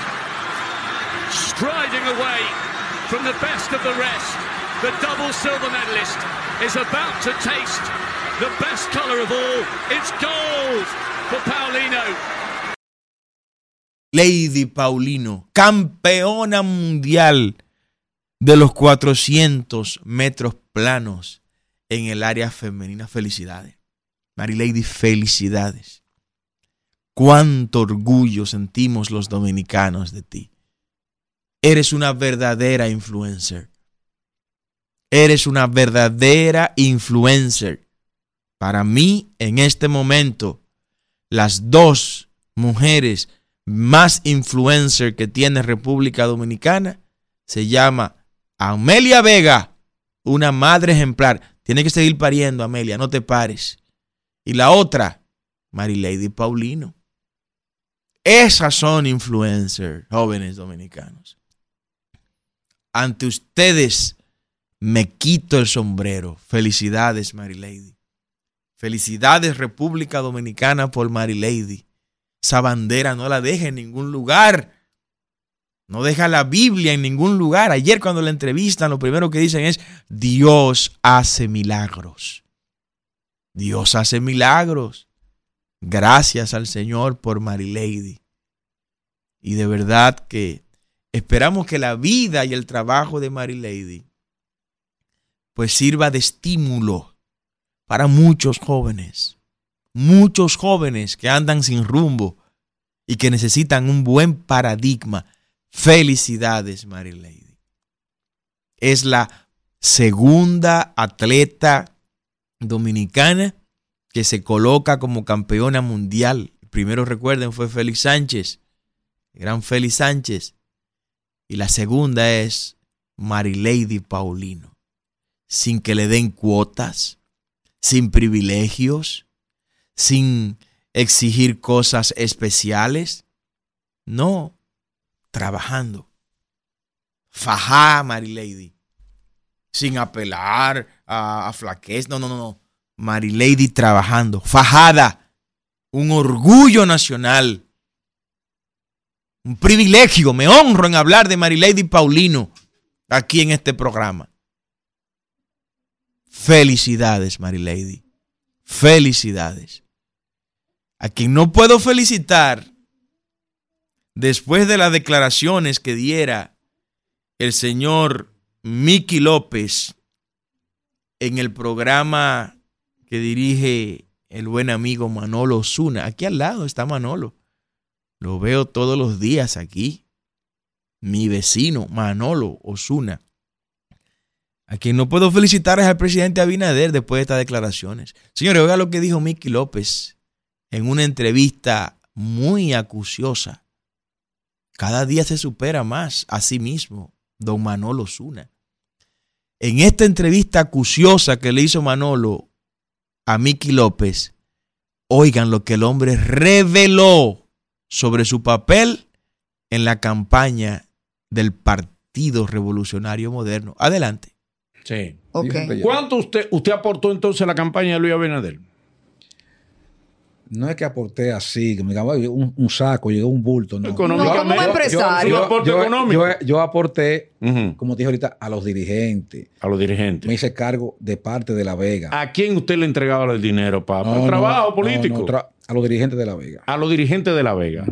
[1.31, 2.43] Striding away
[3.07, 4.35] from the best of the rest.
[4.83, 6.19] The double silver medalist
[6.63, 7.85] is about to taste
[8.41, 9.61] the best colour of all.
[9.95, 10.87] It's gold
[11.31, 12.40] for Paulino.
[14.13, 17.57] Lady Paulino, campeona mundial
[18.41, 21.43] de los 400 metros planos
[21.89, 23.07] en el área femenina.
[23.07, 23.79] Felicidades.
[24.37, 26.03] Mary Lady, felicidades.
[27.15, 30.51] Cuánto orgullo sentimos los dominicanos de ti.
[31.63, 33.71] Eres una verdadera influencer.
[35.11, 37.87] Eres una verdadera influencer.
[38.59, 40.63] Para mí, en este momento,
[41.29, 43.29] las dos mujeres
[43.71, 47.01] más influencer que tiene República Dominicana
[47.47, 48.17] se llama
[48.59, 49.77] Amelia Vega,
[50.25, 51.59] una madre ejemplar.
[51.63, 53.79] Tiene que seguir pariendo, Amelia, no te pares.
[54.45, 55.23] Y la otra,
[55.71, 56.95] Marilady Paulino.
[58.25, 61.39] Esas son influencers, jóvenes dominicanos.
[62.93, 64.17] Ante ustedes
[64.79, 66.37] me quito el sombrero.
[66.47, 67.97] Felicidades, Marilady.
[68.77, 71.87] Felicidades, República Dominicana, por Marilady.
[72.43, 74.73] Esa bandera no la deja en ningún lugar.
[75.89, 77.73] No deja la Biblia en ningún lugar.
[77.73, 82.45] Ayer cuando la entrevistan, lo primero que dicen es, Dios hace milagros.
[83.53, 85.09] Dios hace milagros.
[85.81, 88.21] Gracias al Señor por Marilady.
[89.41, 90.63] Y de verdad que
[91.13, 94.05] esperamos que la vida y el trabajo de Marilady
[95.55, 97.17] pues sirva de estímulo
[97.87, 99.40] para muchos jóvenes
[99.93, 102.37] muchos jóvenes que andan sin rumbo
[103.07, 105.27] y que necesitan un buen paradigma.
[105.71, 107.59] Felicidades, Mary Lady.
[108.77, 109.49] Es la
[109.81, 111.97] segunda atleta
[112.61, 113.55] dominicana
[114.13, 116.53] que se coloca como campeona mundial.
[116.71, 118.61] primero recuerden fue Félix Sánchez,
[119.33, 120.55] gran Félix Sánchez.
[121.49, 122.77] Y la segunda es
[123.19, 124.77] Lady Paulino,
[125.49, 127.19] sin que le den cuotas,
[127.81, 129.27] sin privilegios,
[130.01, 130.57] sin
[130.95, 133.27] exigir cosas especiales.
[134.07, 134.59] No,
[135.31, 136.09] trabajando.
[137.29, 138.73] Fajá, Lady,
[139.73, 142.09] Sin apelar a, a flaquez.
[142.09, 143.21] No, no, no, no.
[143.21, 144.41] Lady trabajando.
[144.41, 145.31] Fajada.
[145.91, 147.67] Un orgullo nacional.
[149.45, 150.33] Un privilegio.
[150.33, 152.51] Me honro en hablar de Lady Paulino
[153.11, 154.31] aquí en este programa.
[156.31, 158.03] Felicidades, Lady,
[158.65, 159.83] Felicidades.
[161.01, 162.73] A quien no puedo felicitar
[164.15, 166.59] después de las declaraciones que diera
[167.39, 169.95] el señor Miki López
[171.19, 172.59] en el programa
[173.07, 176.05] que dirige el buen amigo Manolo Osuna.
[176.05, 177.35] Aquí al lado está Manolo.
[178.21, 180.05] Lo veo todos los días aquí.
[181.01, 183.23] Mi vecino, Manolo Osuna.
[184.67, 188.15] A quien no puedo felicitar es al presidente Abinader después de estas declaraciones.
[188.35, 190.20] Señores, oiga lo que dijo Miki López
[190.71, 193.65] en una entrevista muy acuciosa.
[194.73, 198.51] Cada día se supera más a sí mismo, don Manolo Zuna.
[199.59, 202.49] en esta entrevista acuciosa que le hizo Manolo
[203.27, 204.35] a Miki López,
[205.09, 207.47] oigan lo que el hombre reveló
[207.89, 209.07] sobre su papel
[209.69, 210.87] en la campaña
[211.29, 213.75] del Partido Revolucionario Moderno.
[213.79, 214.35] Adelante.
[214.85, 215.19] Sí.
[215.33, 215.55] Ok.
[215.83, 218.59] ¿Cuánto usted, usted aportó entonces a la campaña de Luis Abinader?
[220.51, 223.79] No es que aporté así, que me digan, "Oye, un, un saco, llegó un bulto.
[223.79, 223.89] No.
[223.89, 224.45] Económicamente.
[224.49, 225.37] No, como empresario.
[225.39, 226.27] Un aporte yo, económico.
[226.27, 227.33] yo- yo aporté,
[227.77, 229.47] como te dije ahorita, a los dirigentes.
[229.61, 230.27] A los dirigentes.
[230.27, 232.09] Me hice cargo de parte de La Vega.
[232.13, 235.19] ¿A quién usted le entregaba el dinero para, No, no, trabajo no, político?
[235.19, 236.63] no, tra- a los dirigentes de La Vega.
[236.67, 237.85] a los dirigentes de La Vega.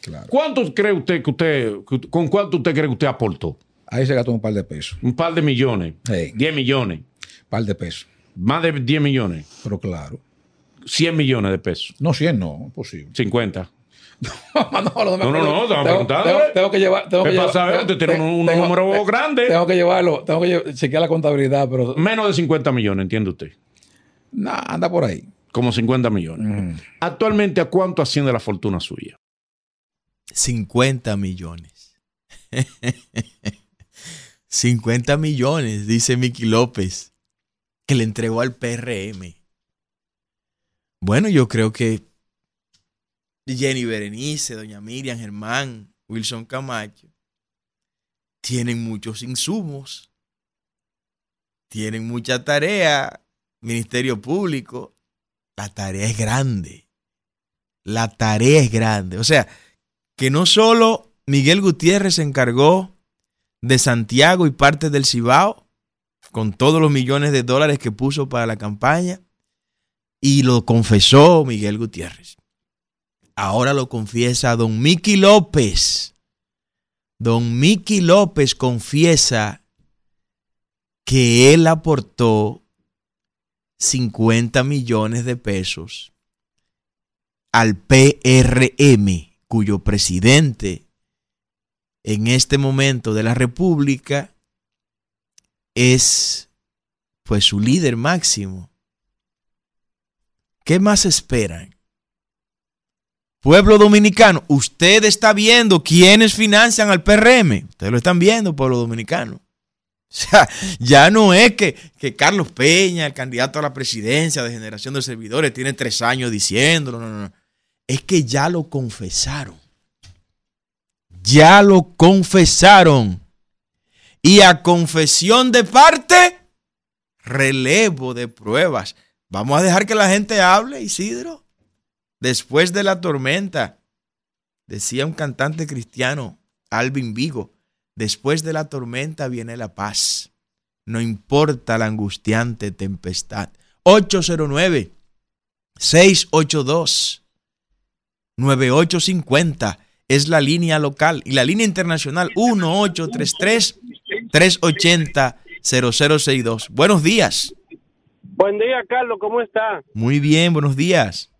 [0.00, 0.26] Claro.
[0.28, 3.58] ¿Cuánto cree usted que usted, que usted- con cuánto usted cree que usted aportó?
[3.88, 4.98] Ahí se gastó un par de pesos.
[5.02, 5.94] Un par de millones.
[6.04, 6.32] Sí.
[6.36, 7.00] 10 millones.
[7.00, 8.06] Un par de pesos.
[8.36, 9.46] Más de 10 millones.
[9.64, 10.18] Pero claro.
[10.86, 11.94] 100 millones de pesos.
[12.00, 13.10] No, 100 no, posible.
[13.14, 13.70] 50.
[14.72, 15.44] Manolo, me No, no, acuerdo.
[15.44, 16.06] no, estaba Tengo-.
[16.06, 17.08] Tengo, tengo que llevar.
[17.08, 17.66] Tengo ¿Qué que pasa?
[17.66, 19.46] llevar- Usted tiene un- un número grande.
[19.48, 20.22] Tengo que llevarlo.
[20.24, 21.94] Tengo que lle- chequear la contabilidad, pero.
[21.96, 23.52] Menos de 50 millones, entiende usted.
[24.32, 25.24] Nah, anda por ahí.
[25.52, 26.46] Como 50 millones.
[26.46, 26.80] Mm.
[27.00, 29.16] Actualmente, ¿a cuánto asciende la fortuna suya?
[30.32, 31.96] 50 millones.
[34.48, 37.12] 50 millones, dice Miki López,
[37.86, 39.34] que le entregó al PRM.
[41.06, 42.02] Bueno, yo creo que
[43.46, 47.12] Jenny Berenice, doña Miriam Germán, Wilson Camacho,
[48.40, 50.10] tienen muchos insumos,
[51.68, 53.22] tienen mucha tarea,
[53.60, 54.96] Ministerio Público,
[55.58, 56.88] la tarea es grande,
[57.84, 59.18] la tarea es grande.
[59.18, 59.46] O sea,
[60.16, 62.96] que no solo Miguel Gutiérrez se encargó
[63.60, 65.68] de Santiago y parte del Cibao,
[66.32, 69.20] con todos los millones de dólares que puso para la campaña,
[70.24, 72.38] y lo confesó Miguel Gutiérrez.
[73.36, 76.14] Ahora lo confiesa don Miki López.
[77.18, 79.62] Don Miki López confiesa
[81.04, 82.62] que él aportó
[83.80, 86.14] 50 millones de pesos
[87.52, 90.86] al PRM, cuyo presidente
[92.02, 94.34] en este momento de la República
[95.74, 96.48] es
[97.24, 98.70] pues su líder máximo.
[100.64, 101.74] ¿Qué más esperan?
[103.40, 107.66] Pueblo dominicano, usted está viendo quiénes financian al PRM.
[107.68, 109.40] Ustedes lo están viendo, pueblo dominicano.
[110.14, 110.48] O sea,
[110.78, 115.02] ya no es que, que Carlos Peña, el candidato a la presidencia de Generación de
[115.02, 117.00] Servidores, tiene tres años diciéndolo.
[117.00, 117.32] No, no, no.
[117.88, 119.58] Es que ya lo confesaron.
[121.20, 123.20] Ya lo confesaron.
[124.22, 126.38] Y a confesión de parte,
[127.24, 128.94] relevo de pruebas.
[129.34, 131.44] Vamos a dejar que la gente hable, Isidro.
[132.20, 133.80] Después de la tormenta,
[134.68, 136.38] decía un cantante cristiano,
[136.70, 137.52] Alvin Vigo,
[137.96, 140.30] después de la tormenta viene la paz.
[140.86, 143.50] No importa la angustiante tempestad.
[143.82, 144.92] 809
[145.80, 147.24] 682
[148.36, 153.80] 9850 es la línea local y la línea internacional 1833
[154.30, 156.68] 380 0062.
[156.68, 157.52] Buenos días.
[158.36, 159.82] Buen día, Carlos, ¿cómo está?
[159.94, 161.30] Muy bien, buenos días.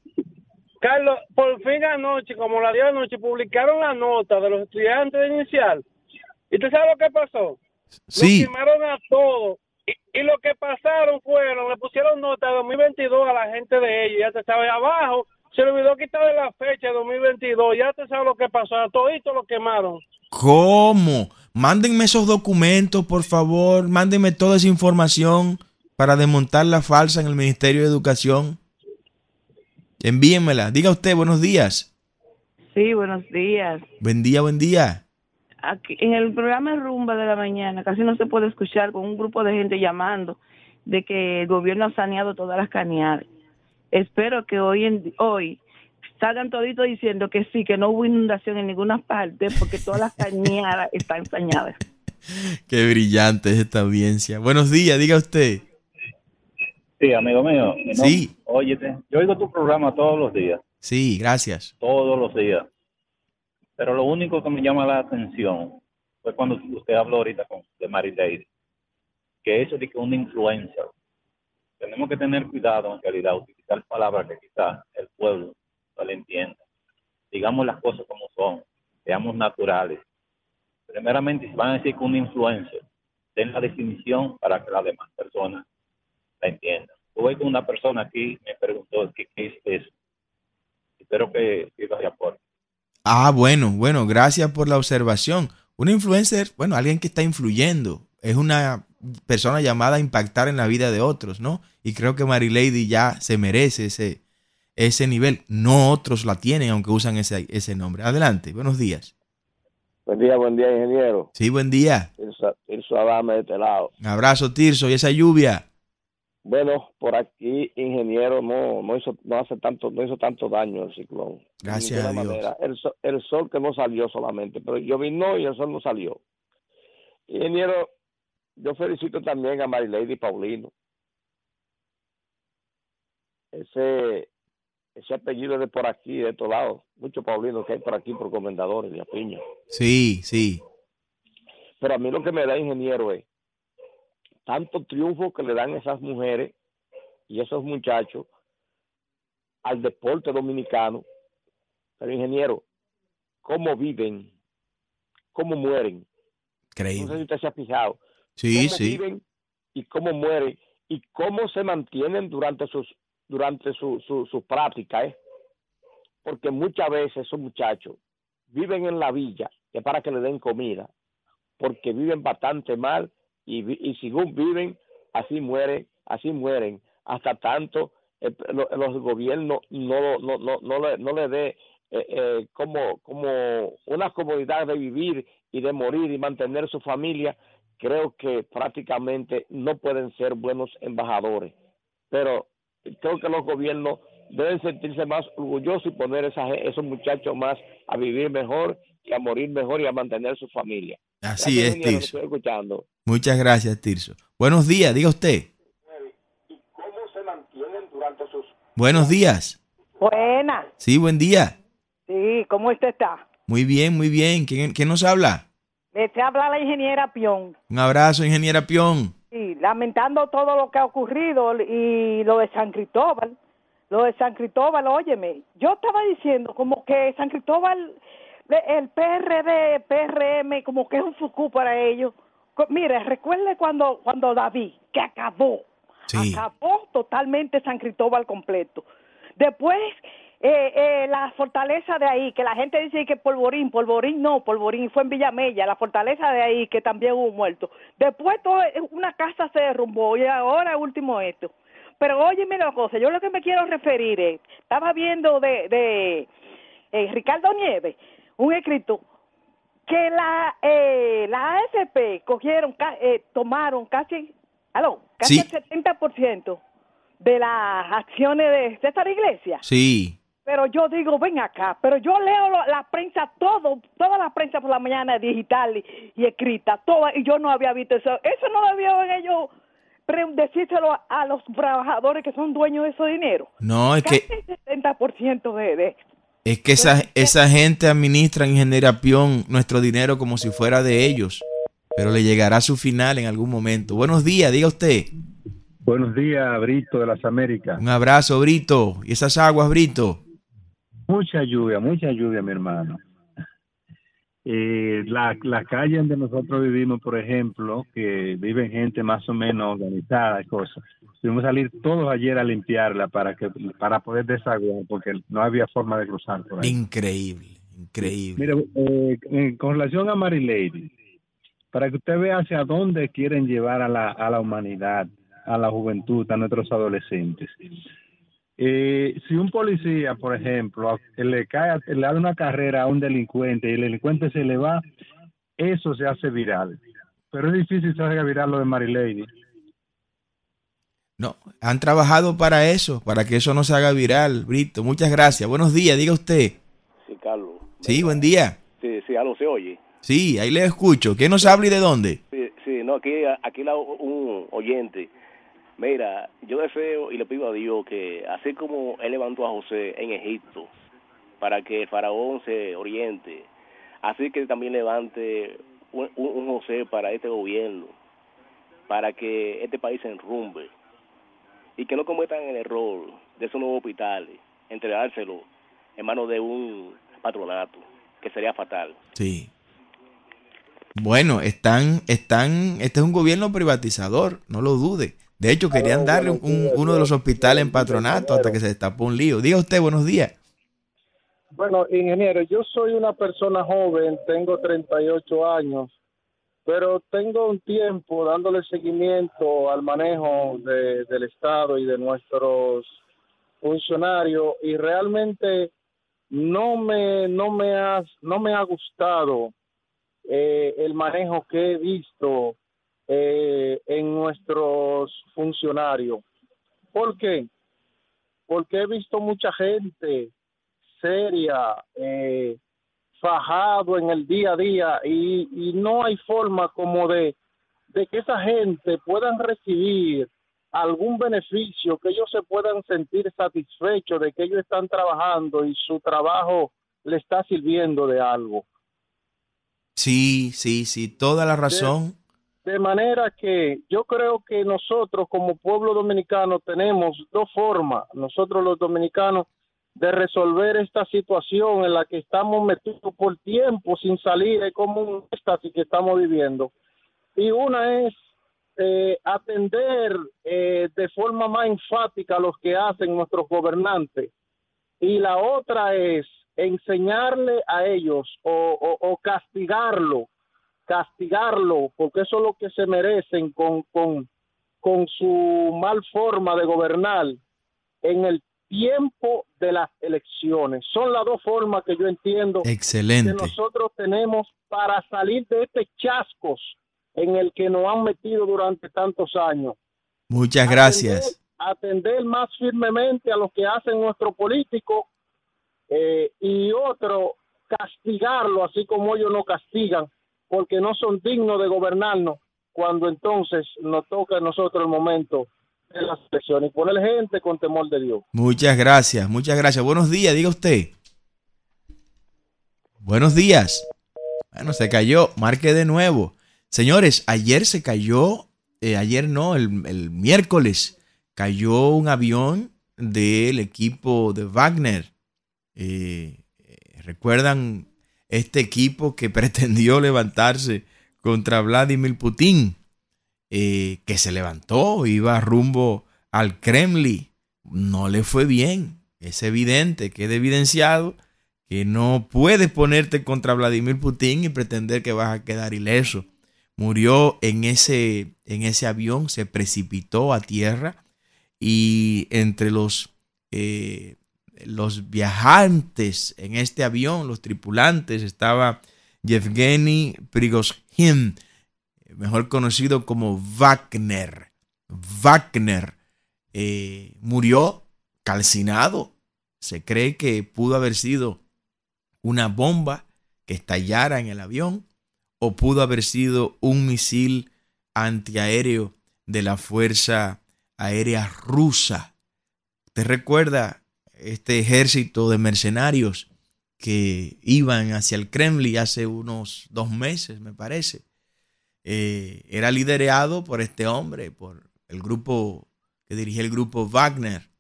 [0.80, 5.28] Carlos, por fin anoche, como la día anoche, publicaron la nota de los estudiantes de
[5.28, 5.84] inicial.
[6.50, 7.58] ¿Y tú sabes lo que pasó?
[8.08, 8.44] Sí.
[8.44, 9.58] Los quemaron a todos.
[9.86, 14.06] Y, y lo que pasaron fueron, le pusieron nota de 2022 a la gente de
[14.06, 14.20] ellos.
[14.20, 17.76] Ya te sabes, abajo se le olvidó quitarle la fecha de 2022.
[17.78, 18.76] Ya te sabes lo que pasó.
[18.76, 20.00] A todito lo quemaron.
[20.30, 21.28] ¿Cómo?
[21.52, 23.88] Mándenme esos documentos, por favor.
[23.88, 25.58] Mándenme toda esa información
[26.04, 28.58] para desmontar la falsa en el Ministerio de Educación.
[30.02, 30.70] Envíenmela.
[30.70, 31.96] Diga usted, buenos días.
[32.74, 33.80] Sí, buenos días.
[34.00, 35.06] Buen día, buen día.
[35.62, 39.16] Aquí, en el programa Rumba de la mañana casi no se puede escuchar con un
[39.16, 40.38] grupo de gente llamando
[40.84, 43.24] de que el gobierno ha saneado todas las cañadas.
[43.90, 45.58] Espero que hoy en hoy
[46.20, 50.12] salgan toditos diciendo que sí, que no hubo inundación en ninguna parte porque todas las
[50.12, 51.76] cañadas están saneadas.
[52.68, 54.38] Qué brillante es esta audiencia.
[54.38, 55.62] Buenos días, diga usted.
[57.04, 57.74] Sí, amigo mío.
[57.84, 58.34] No, Sí.
[58.46, 61.76] Óyete, yo oigo tu programa todos los días, Sí, gracias.
[61.78, 62.64] todos los días.
[63.76, 65.82] Pero lo único que me llama la atención
[66.22, 68.44] fue cuando usted habló ahorita con de Mary David,
[69.42, 70.86] que eso de que un influencer.
[71.78, 75.52] Tenemos que tener cuidado en realidad, utilizar palabras que quizás el pueblo
[75.98, 76.56] no le entienda.
[77.30, 78.64] Digamos las cosas como son,
[79.04, 79.98] seamos naturales.
[80.86, 82.80] Primeramente, si van a decir que un influencer,
[83.36, 85.66] den la definición para que las demás personas
[86.40, 86.93] la entiendan.
[87.14, 89.90] Tuve con una persona aquí, me preguntó qué, qué es eso.
[90.98, 92.40] Espero que sirva de aporte.
[93.04, 95.50] Ah, bueno, bueno, gracias por la observación.
[95.76, 98.00] Un influencer, bueno, alguien que está influyendo.
[98.22, 98.86] Es una
[99.26, 101.60] persona llamada a impactar en la vida de otros, ¿no?
[101.82, 104.22] Y creo que Mary Lady ya se merece ese,
[104.76, 105.42] ese nivel.
[105.48, 108.02] No otros la tienen, aunque usan ese, ese nombre.
[108.02, 109.14] Adelante, buenos días.
[110.06, 111.30] Buen día, buen día, ingeniero.
[111.34, 112.10] Sí, buen día.
[112.16, 113.90] Tirso, Tirso Adame de este lado.
[114.00, 114.88] Un abrazo, Tirso.
[114.88, 115.66] ¿Y esa lluvia?
[116.44, 120.94] Bueno, por aquí, ingeniero, no, no hizo, no hace tanto, no hizo tanto daño el
[120.94, 121.42] ciclón.
[121.62, 122.26] Gracias a Dios.
[122.26, 122.56] manera.
[122.60, 125.80] El, sol, el sol que no salió solamente, pero yo vino y el sol no
[125.80, 126.20] salió.
[127.28, 127.88] Ingeniero,
[128.56, 130.70] yo felicito también a Marilady Paulino.
[133.50, 134.28] Ese,
[134.94, 136.82] ese apellido de por aquí, de estos lados.
[136.96, 139.40] Muchos Paulinos que hay por aquí por comendadores de Apiña.
[139.68, 140.60] Sí, sí.
[141.80, 143.24] Pero a mí lo que me da ingeniero es
[144.44, 146.54] tanto triunfo que le dan esas mujeres
[147.28, 148.26] y esos muchachos
[149.62, 151.04] al deporte dominicano.
[151.98, 152.64] Pero ingeniero,
[153.40, 154.30] ¿cómo viven?
[155.32, 155.98] ¿Cómo mueren?
[155.98, 157.16] No sé Increíble.
[157.16, 157.98] si usted se ha fijado.
[158.36, 158.84] Sí, ¿Cómo sí.
[158.90, 159.22] viven
[159.72, 160.58] y cómo mueren?
[160.88, 162.86] Y cómo se mantienen durante sus
[163.26, 165.16] durante su, su, su práctica, ¿eh?
[166.22, 167.96] Porque muchas veces esos muchachos
[168.48, 170.90] viven en la villa es para que le den comida,
[171.56, 173.10] porque viven bastante mal
[173.46, 174.76] y, y según viven,
[175.12, 180.98] así mueren, así mueren, hasta tanto eh, lo- los gobiernos no, no, no, no, le,
[180.98, 181.46] no le dé
[181.90, 187.36] eh, eh, como, como una comodidad de vivir y de morir y mantener su familia,
[187.78, 191.52] creo que prácticamente no pueden ser buenos embajadores.
[192.10, 192.46] Pero
[193.00, 197.96] creo que los gobiernos deben sentirse más orgullosos y poner ge- esos muchachos más a
[197.96, 200.98] vivir mejor y a morir mejor y a mantener su familia.
[201.24, 201.98] Así Gracias, es, Tirso.
[202.18, 202.84] estoy escuchando.
[203.06, 204.14] Muchas gracias, Tirso.
[204.38, 205.44] Buenos días, diga usted.
[206.72, 208.44] ¿Cómo se mantienen durante sus
[208.76, 209.60] Buenos días.
[209.98, 210.66] Buena.
[210.76, 211.58] Sí, buen día.
[212.06, 213.26] Sí, ¿cómo usted está?
[213.46, 214.44] Muy bien, muy bien.
[214.44, 215.46] ¿Quién, quién nos habla?
[215.94, 217.56] Le habla la ingeniera Pion.
[217.70, 219.14] Un abrazo, ingeniera Pion.
[219.30, 223.36] Sí, lamentando todo lo que ha ocurrido y lo de San Cristóbal.
[223.90, 227.94] Lo de San Cristóbal, óyeme, yo estaba diciendo como que San Cristóbal,
[228.48, 232.12] el PRD, PRM, como que es un fucú para ellos.
[232.68, 235.62] Mire, recuerde cuando, cuando David, que acabó,
[236.06, 236.34] Sí.
[236.34, 238.84] acabó totalmente San Cristóbal completo.
[239.36, 239.78] Después,
[240.40, 244.90] eh, eh, la fortaleza de ahí, que la gente dice que Polvorín, Polvorín no, Polvorín
[244.90, 247.70] fue en Villamella, la fortaleza de ahí, que también hubo muertos.
[247.98, 251.50] Después todo, una casa se derrumbó y ahora último esto.
[251.98, 256.28] Pero óyeme una cosa, yo lo que me quiero referir es, estaba viendo de, de
[256.92, 257.96] eh, Ricardo Nieves,
[258.36, 259.00] un escrito,
[259.86, 264.32] que la, eh, la AFP cogieron, eh, tomaron casi,
[264.72, 265.40] aló, casi Sí.
[265.40, 266.58] el 70%
[267.18, 269.60] de las acciones de César Iglesias.
[269.66, 270.18] Sí.
[270.44, 274.68] Pero yo digo, ven acá, pero yo leo la prensa, todo, toda la prensa por
[274.70, 278.18] la mañana digital y, y escrita, toda, y yo no había visto eso.
[278.22, 279.48] Eso no debieron ellos
[280.34, 283.48] decírselo a, a los trabajadores que son dueños de ese dinero.
[283.58, 284.34] No, es Casi que,
[284.66, 285.96] el 70% de, de
[286.44, 291.42] es que esa, esa gente administra en generación nuestro dinero como si fuera de ellos.
[291.96, 293.94] Pero le llegará su final en algún momento.
[293.94, 295.04] Buenos días, diga usted.
[295.80, 297.80] Buenos días, Brito de las Américas.
[297.80, 299.00] Un abrazo, Brito.
[299.04, 300.24] ¿Y esas aguas, Brito?
[301.08, 302.98] Mucha lluvia, mucha lluvia, mi hermano.
[304.44, 309.74] Eh, la, la calle donde nosotros vivimos, por ejemplo, que viven gente más o menos
[309.80, 310.84] organizada y cosas,
[311.24, 313.48] tuvimos que salir todos ayer a limpiarla para que
[313.78, 316.68] para poder desaguar, porque no había forma de cruzar por ahí.
[316.68, 317.48] Increíble,
[317.78, 318.46] increíble.
[318.46, 320.92] Mire, eh, con relación a Mary Lady,
[321.72, 325.08] para que usted vea hacia dónde quieren llevar a la, a la humanidad,
[325.46, 327.48] a la juventud, a nuestros adolescentes.
[328.58, 333.70] Eh, si un policía, por ejemplo, le cae, le da una carrera a un delincuente
[333.70, 334.82] y el delincuente se le va,
[335.56, 336.78] eso se hace viral.
[337.32, 339.24] Pero es difícil se haga viral lo de Mary Lady.
[341.16, 344.82] No, han trabajado para eso, para que eso no se haga viral, Brito.
[344.82, 345.48] Muchas gracias.
[345.48, 346.52] Buenos días, diga usted.
[347.06, 347.50] Sí, Carlos.
[347.80, 348.58] Sí, buen día.
[348.80, 349.78] Sí, sí, algo se oye.
[350.00, 351.16] Sí, ahí le escucho.
[351.16, 352.20] ¿Quién nos habla y de dónde?
[352.32, 353.12] Sí, sí, no, aquí,
[353.42, 355.08] aquí la, un oyente.
[355.78, 359.94] Mira, yo deseo y le pido a Dios que así como él levantó a José
[360.02, 360.68] en Egipto
[361.40, 363.44] para que el faraón se oriente,
[364.02, 365.58] así que también levante
[365.92, 367.86] un, un- un José para este gobierno,
[368.86, 370.68] para que este país se enrumbe
[371.76, 373.06] y que no cometan el error
[373.38, 375.42] de esos nuevos hospitales, entregárselo
[375.96, 377.78] en manos de un patronato,
[378.20, 378.94] que sería fatal.
[379.14, 379.50] Sí.
[380.94, 385.14] Bueno, están, están, este es un gobierno privatizador, no lo dude.
[385.38, 389.04] De hecho, querían darle un- uno de los hospitales en patronato hasta que se destapó
[389.04, 389.40] un lío.
[389.40, 390.32] Diga usted, buenos días.
[391.50, 395.90] Bueno, ingeniero, yo soy una persona joven, tengo 38 años
[396.64, 402.86] pero tengo un tiempo dándole seguimiento al manejo de- del Estado y de nuestros
[403.60, 405.70] funcionarios y realmente
[406.30, 409.50] no me no me ha no me ha gustado
[410.24, 412.56] eh, el manejo que he visto
[413.06, 416.20] eh, en nuestros funcionarios.
[416.92, 417.46] ¿Por qué?
[418.46, 420.30] Porque he visto mucha gente
[421.00, 422.56] seria, eh,
[423.24, 427.34] fajado en el día a día y, y no hay forma como de,
[427.88, 430.28] de que esa gente puedan recibir
[430.70, 436.00] algún beneficio, que ellos se puedan sentir satisfechos de que ellos están trabajando y su
[436.00, 436.72] trabajo
[437.04, 438.66] le está sirviendo de algo.
[439.96, 442.16] Sí, sí, sí, toda la razón.
[442.62, 448.78] De manera que yo creo que nosotros como pueblo dominicano tenemos dos formas, nosotros los
[448.78, 449.46] dominicanos,
[449.94, 455.00] de resolver esta situación en la que estamos metidos por tiempo sin salir, es como
[455.00, 456.72] un éxtasis que estamos viviendo.
[457.36, 458.14] Y una es
[458.76, 464.32] eh, atender eh, de forma más enfática a los que hacen nuestros gobernantes.
[464.98, 466.26] Y la otra es
[466.56, 470.28] enseñarle a ellos o, o, o castigarlo,
[470.86, 474.28] castigarlo, porque eso es lo que se merecen con, con,
[474.80, 477.26] con su mal forma de gobernar
[478.02, 478.42] en el
[478.74, 480.84] tiempo de las elecciones.
[480.92, 483.30] Son las dos formas que yo entiendo Excelente.
[483.30, 486.60] que nosotros tenemos para salir de este chascos
[487.14, 489.74] en el que nos han metido durante tantos años.
[490.28, 491.40] Muchas gracias.
[491.56, 495.04] Atender más firmemente a lo que hacen nuestros políticos
[495.88, 497.36] eh, y otro,
[497.68, 500.06] castigarlo así como ellos no castigan,
[500.48, 502.38] porque no son dignos de gobernarnos
[502.72, 505.46] cuando entonces nos toca a nosotros el momento
[506.72, 508.22] poner gente con temor de Dios.
[508.32, 509.84] Muchas gracias, muchas gracias.
[509.84, 510.90] Buenos días, diga usted.
[513.00, 513.86] Buenos días.
[514.52, 516.34] Bueno, se cayó, marque de nuevo.
[516.68, 518.48] Señores, ayer se cayó,
[518.80, 520.98] eh, ayer no, el, el miércoles
[521.34, 525.12] cayó un avión del equipo de Wagner.
[525.74, 526.44] Eh,
[527.02, 527.88] ¿Recuerdan
[528.28, 530.84] este equipo que pretendió levantarse
[531.20, 532.76] contra Vladimir Putin?
[533.56, 537.30] Eh, que se levantó, iba rumbo al Kremlin.
[537.62, 538.98] No le fue bien.
[539.20, 541.16] Es evidente, queda evidenciado
[541.68, 546.26] que no puedes ponerte contra Vladimir Putin y pretender que vas a quedar ileso.
[546.76, 551.04] Murió en ese, en ese avión, se precipitó a tierra
[551.60, 553.14] y entre los,
[553.52, 554.16] eh,
[554.64, 558.82] los viajantes en este avión, los tripulantes, estaba
[559.22, 561.36] Yevgeny Prigozhin,
[562.16, 564.52] mejor conocido como Wagner.
[564.88, 565.94] Wagner
[566.52, 567.84] eh, murió
[568.22, 569.14] calcinado.
[569.60, 571.40] Se cree que pudo haber sido
[572.22, 573.06] una bomba
[573.46, 574.86] que estallara en el avión
[575.38, 577.50] o pudo haber sido un misil
[577.94, 578.94] antiaéreo
[579.26, 580.40] de la Fuerza
[580.76, 582.14] Aérea Rusa.
[582.92, 586.28] ¿Te recuerda este ejército de mercenarios
[586.78, 591.02] que iban hacia el Kremlin hace unos dos meses, me parece?
[591.84, 595.68] Eh, era liderado por este hombre, por el grupo
[596.06, 597.50] que dirigía el grupo Wagner.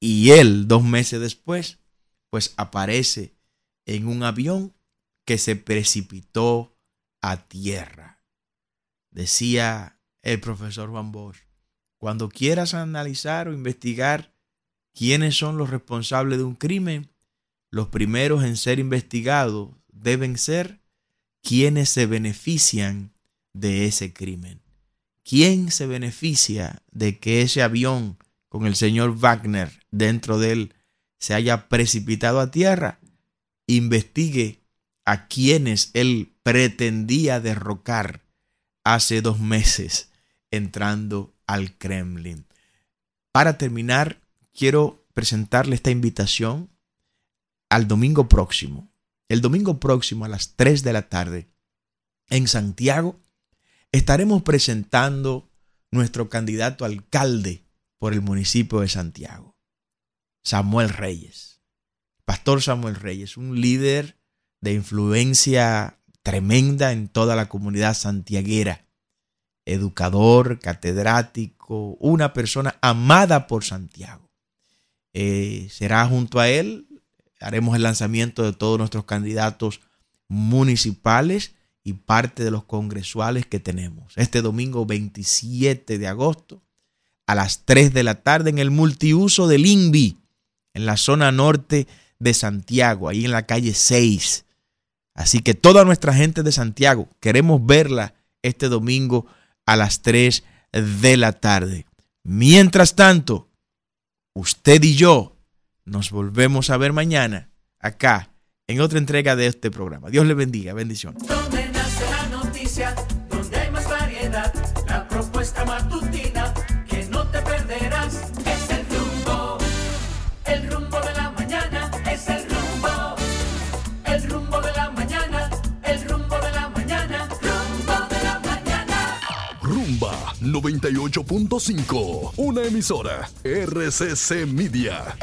[0.00, 1.78] Y él, dos meses después,
[2.30, 3.34] pues aparece
[3.86, 4.74] en un avión
[5.24, 6.76] que se precipitó
[7.20, 8.24] a tierra.
[9.10, 11.38] Decía el profesor Van Bosch,
[11.98, 14.34] cuando quieras analizar o investigar
[14.92, 17.10] quiénes son los responsables de un crimen,
[17.70, 20.81] los primeros en ser investigados deben ser
[21.42, 23.12] quienes se benefician
[23.52, 24.62] de ese crimen.
[25.24, 28.18] ¿Quién se beneficia de que ese avión
[28.48, 30.74] con el señor Wagner dentro de él
[31.18, 32.98] se haya precipitado a tierra?
[33.66, 34.60] Investigue
[35.04, 38.22] a quienes él pretendía derrocar
[38.84, 40.10] hace dos meses
[40.50, 42.46] entrando al Kremlin.
[43.32, 44.20] Para terminar,
[44.52, 46.70] quiero presentarle esta invitación
[47.70, 48.91] al domingo próximo.
[49.32, 51.48] El domingo próximo a las 3 de la tarde
[52.28, 53.18] en Santiago
[53.90, 55.50] estaremos presentando
[55.90, 57.64] nuestro candidato alcalde
[57.98, 59.56] por el municipio de Santiago,
[60.44, 61.62] Samuel Reyes.
[62.26, 64.18] Pastor Samuel Reyes, un líder
[64.60, 68.86] de influencia tremenda en toda la comunidad santiaguera,
[69.64, 74.30] educador, catedrático, una persona amada por Santiago.
[75.14, 76.86] Eh, será junto a él,
[77.42, 79.80] haremos el lanzamiento de todos nuestros candidatos
[80.28, 84.12] municipales y parte de los congresuales que tenemos.
[84.16, 86.62] Este domingo 27 de agosto
[87.26, 90.18] a las 3 de la tarde en el multiuso del INVI,
[90.74, 91.86] en la zona norte
[92.18, 94.44] de Santiago, ahí en la calle 6.
[95.14, 99.26] Así que toda nuestra gente de Santiago, queremos verla este domingo
[99.66, 101.86] a las 3 de la tarde.
[102.22, 103.50] Mientras tanto,
[104.34, 105.36] usted y yo
[105.84, 108.32] nos volvemos a ver mañana acá
[108.66, 110.10] en otra entrega de este programa.
[110.10, 111.26] Dios le bendiga, bendiciones.
[111.26, 112.94] Donde nace la noticia,
[113.28, 114.52] donde hay más variedad,
[114.88, 116.54] la propuesta matutina
[116.88, 118.32] que no te perderás.
[118.46, 119.58] Es el rumbo,
[120.46, 123.16] el rumbo de la mañana, es el rumbo,
[124.04, 125.50] el rumbo de la mañana,
[125.82, 129.18] el rumbo de la mañana, rumbo de la mañana.
[129.60, 135.16] Rumba 98.5, una emisora RCC Media.